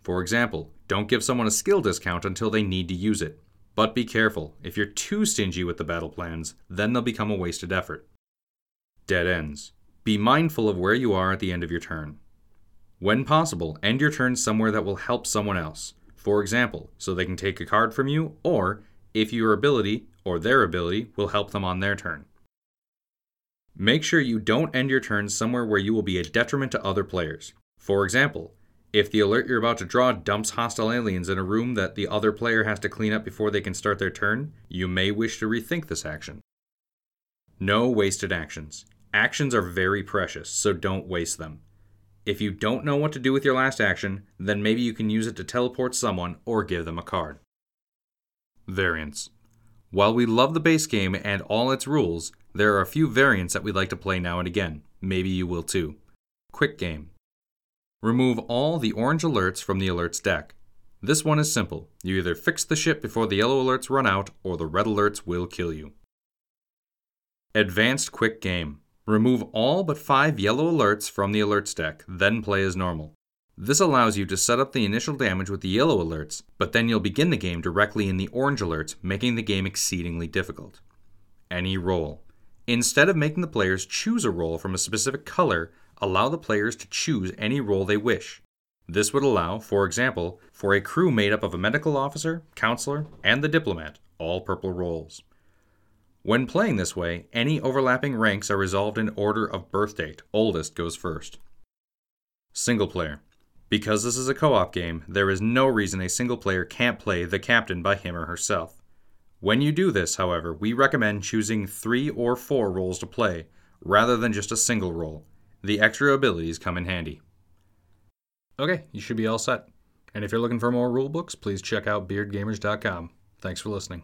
For 0.00 0.20
example, 0.20 0.70
don't 0.86 1.08
give 1.08 1.24
someone 1.24 1.46
a 1.46 1.50
skill 1.50 1.80
discount 1.80 2.24
until 2.24 2.50
they 2.50 2.62
need 2.62 2.88
to 2.88 2.94
use 2.94 3.22
it. 3.22 3.42
But 3.74 3.94
be 3.94 4.04
careful, 4.04 4.54
if 4.62 4.76
you're 4.76 4.86
too 4.86 5.24
stingy 5.24 5.64
with 5.64 5.78
the 5.78 5.84
battle 5.84 6.10
plans, 6.10 6.54
then 6.68 6.92
they'll 6.92 7.02
become 7.02 7.30
a 7.30 7.36
wasted 7.36 7.72
effort. 7.72 8.06
Dead 9.06 9.26
ends. 9.26 9.72
Be 10.04 10.16
mindful 10.18 10.68
of 10.68 10.78
where 10.78 10.94
you 10.94 11.12
are 11.12 11.32
at 11.32 11.40
the 11.40 11.52
end 11.52 11.64
of 11.64 11.70
your 11.70 11.80
turn. 11.80 12.18
When 12.98 13.24
possible, 13.24 13.76
end 13.82 14.00
your 14.00 14.12
turn 14.12 14.36
somewhere 14.36 14.70
that 14.70 14.84
will 14.84 14.96
help 14.96 15.26
someone 15.26 15.56
else. 15.56 15.94
For 16.14 16.40
example, 16.40 16.90
so 16.98 17.14
they 17.14 17.26
can 17.26 17.36
take 17.36 17.60
a 17.60 17.66
card 17.66 17.92
from 17.92 18.08
you, 18.08 18.36
or 18.42 18.82
if 19.12 19.32
your 19.32 19.52
ability 19.52 20.06
or 20.24 20.38
their 20.38 20.62
ability 20.62 21.10
will 21.16 21.28
help 21.28 21.50
them 21.50 21.64
on 21.64 21.80
their 21.80 21.96
turn. 21.96 22.24
Make 23.76 24.04
sure 24.04 24.20
you 24.20 24.38
don't 24.38 24.74
end 24.74 24.88
your 24.88 25.00
turn 25.00 25.28
somewhere 25.28 25.64
where 25.64 25.80
you 25.80 25.92
will 25.92 26.02
be 26.02 26.18
a 26.18 26.24
detriment 26.24 26.72
to 26.72 26.84
other 26.84 27.04
players. 27.04 27.52
For 27.78 28.04
example, 28.04 28.54
if 28.94 29.10
the 29.10 29.18
alert 29.18 29.48
you're 29.48 29.58
about 29.58 29.76
to 29.76 29.84
draw 29.84 30.12
dumps 30.12 30.50
hostile 30.50 30.92
aliens 30.92 31.28
in 31.28 31.36
a 31.36 31.42
room 31.42 31.74
that 31.74 31.96
the 31.96 32.06
other 32.06 32.30
player 32.30 32.62
has 32.62 32.78
to 32.78 32.88
clean 32.88 33.12
up 33.12 33.24
before 33.24 33.50
they 33.50 33.60
can 33.60 33.74
start 33.74 33.98
their 33.98 34.08
turn, 34.08 34.52
you 34.68 34.86
may 34.86 35.10
wish 35.10 35.40
to 35.40 35.48
rethink 35.48 35.88
this 35.88 36.06
action. 36.06 36.40
No 37.58 37.88
wasted 37.88 38.30
actions. 38.30 38.86
Actions 39.12 39.52
are 39.52 39.62
very 39.62 40.04
precious, 40.04 40.48
so 40.48 40.72
don't 40.72 41.08
waste 41.08 41.38
them. 41.38 41.58
If 42.24 42.40
you 42.40 42.52
don't 42.52 42.84
know 42.84 42.94
what 42.94 43.10
to 43.14 43.18
do 43.18 43.32
with 43.32 43.44
your 43.44 43.56
last 43.56 43.80
action, 43.80 44.22
then 44.38 44.62
maybe 44.62 44.80
you 44.80 44.92
can 44.92 45.10
use 45.10 45.26
it 45.26 45.34
to 45.36 45.44
teleport 45.44 45.96
someone 45.96 46.36
or 46.44 46.62
give 46.62 46.84
them 46.84 46.98
a 46.98 47.02
card. 47.02 47.40
Variants. 48.68 49.30
While 49.90 50.14
we 50.14 50.24
love 50.24 50.54
the 50.54 50.60
base 50.60 50.86
game 50.86 51.16
and 51.16 51.42
all 51.42 51.72
its 51.72 51.88
rules, 51.88 52.30
there 52.54 52.74
are 52.74 52.80
a 52.80 52.86
few 52.86 53.08
variants 53.08 53.54
that 53.54 53.64
we'd 53.64 53.74
like 53.74 53.88
to 53.88 53.96
play 53.96 54.20
now 54.20 54.38
and 54.38 54.46
again. 54.46 54.84
Maybe 55.00 55.30
you 55.30 55.48
will 55.48 55.64
too. 55.64 55.96
Quick 56.52 56.78
Game. 56.78 57.10
Remove 58.04 58.38
all 58.40 58.78
the 58.78 58.92
orange 58.92 59.22
alerts 59.22 59.64
from 59.64 59.78
the 59.78 59.88
alerts 59.88 60.22
deck. 60.22 60.54
This 61.00 61.24
one 61.24 61.38
is 61.38 61.50
simple. 61.50 61.88
You 62.02 62.18
either 62.18 62.34
fix 62.34 62.62
the 62.62 62.76
ship 62.76 63.00
before 63.00 63.26
the 63.26 63.36
yellow 63.36 63.64
alerts 63.64 63.88
run 63.88 64.06
out, 64.06 64.28
or 64.42 64.58
the 64.58 64.66
red 64.66 64.84
alerts 64.84 65.22
will 65.24 65.46
kill 65.46 65.72
you. 65.72 65.92
Advanced 67.54 68.12
Quick 68.12 68.42
Game. 68.42 68.80
Remove 69.06 69.44
all 69.54 69.84
but 69.84 69.96
five 69.96 70.38
yellow 70.38 70.70
alerts 70.70 71.10
from 71.10 71.32
the 71.32 71.40
alerts 71.40 71.74
deck, 71.74 72.04
then 72.06 72.42
play 72.42 72.62
as 72.62 72.76
normal. 72.76 73.14
This 73.56 73.80
allows 73.80 74.18
you 74.18 74.26
to 74.26 74.36
set 74.36 74.60
up 74.60 74.74
the 74.74 74.84
initial 74.84 75.16
damage 75.16 75.48
with 75.48 75.62
the 75.62 75.68
yellow 75.70 76.04
alerts, 76.04 76.42
but 76.58 76.72
then 76.72 76.90
you'll 76.90 77.00
begin 77.00 77.30
the 77.30 77.38
game 77.38 77.62
directly 77.62 78.10
in 78.10 78.18
the 78.18 78.28
orange 78.28 78.60
alerts, 78.60 78.96
making 79.00 79.36
the 79.36 79.42
game 79.42 79.64
exceedingly 79.64 80.26
difficult. 80.26 80.82
Any 81.50 81.78
role. 81.78 82.22
Instead 82.66 83.08
of 83.08 83.16
making 83.16 83.40
the 83.40 83.46
players 83.46 83.86
choose 83.86 84.26
a 84.26 84.30
role 84.30 84.58
from 84.58 84.74
a 84.74 84.78
specific 84.78 85.24
color, 85.24 85.72
allow 86.00 86.28
the 86.28 86.38
players 86.38 86.76
to 86.76 86.88
choose 86.88 87.32
any 87.38 87.60
role 87.60 87.84
they 87.84 87.96
wish. 87.96 88.42
This 88.86 89.12
would 89.12 89.22
allow, 89.22 89.58
for 89.58 89.86
example, 89.86 90.40
for 90.52 90.74
a 90.74 90.80
crew 90.80 91.10
made 91.10 91.32
up 91.32 91.42
of 91.42 91.54
a 91.54 91.58
medical 91.58 91.96
officer, 91.96 92.42
counselor, 92.54 93.06
and 93.22 93.42
the 93.42 93.48
diplomat, 93.48 93.98
all 94.18 94.40
purple 94.40 94.72
roles. 94.72 95.22
When 96.22 96.46
playing 96.46 96.76
this 96.76 96.96
way, 96.96 97.26
any 97.32 97.60
overlapping 97.60 98.16
ranks 98.16 98.50
are 98.50 98.56
resolved 98.56 98.98
in 98.98 99.10
order 99.16 99.46
of 99.46 99.70
birth 99.70 99.96
date. 99.96 100.22
Oldest 100.32 100.74
goes 100.74 100.96
first. 100.96 101.38
Single 102.52 102.88
player. 102.88 103.20
Because 103.68 104.04
this 104.04 104.16
is 104.16 104.28
a 104.28 104.34
co 104.34 104.54
op 104.54 104.72
game, 104.72 105.04
there 105.08 105.28
is 105.28 105.40
no 105.40 105.66
reason 105.66 106.00
a 106.00 106.08
single 106.08 106.36
player 106.36 106.64
can't 106.64 106.98
play 106.98 107.24
the 107.24 107.38
captain 107.38 107.82
by 107.82 107.96
him 107.96 108.14
or 108.14 108.26
herself. 108.26 108.82
When 109.40 109.60
you 109.60 109.72
do 109.72 109.90
this, 109.90 110.16
however, 110.16 110.54
we 110.54 110.72
recommend 110.72 111.22
choosing 111.22 111.66
three 111.66 112.08
or 112.08 112.36
four 112.36 112.70
roles 112.70 112.98
to 113.00 113.06
play, 113.06 113.46
rather 113.82 114.16
than 114.16 114.32
just 114.32 114.52
a 114.52 114.56
single 114.56 114.92
role. 114.92 115.26
The 115.64 115.80
extra 115.80 116.12
abilities 116.12 116.58
come 116.58 116.76
in 116.76 116.84
handy. 116.84 117.22
Okay, 118.58 118.84
you 118.92 119.00
should 119.00 119.16
be 119.16 119.26
all 119.26 119.38
set. 119.38 119.66
And 120.12 120.22
if 120.22 120.30
you're 120.30 120.40
looking 120.42 120.60
for 120.60 120.70
more 120.70 120.90
rulebooks, 120.90 121.40
please 121.40 121.62
check 121.62 121.86
out 121.86 122.06
beardgamers.com. 122.06 123.08
Thanks 123.40 123.62
for 123.62 123.70
listening. 123.70 124.02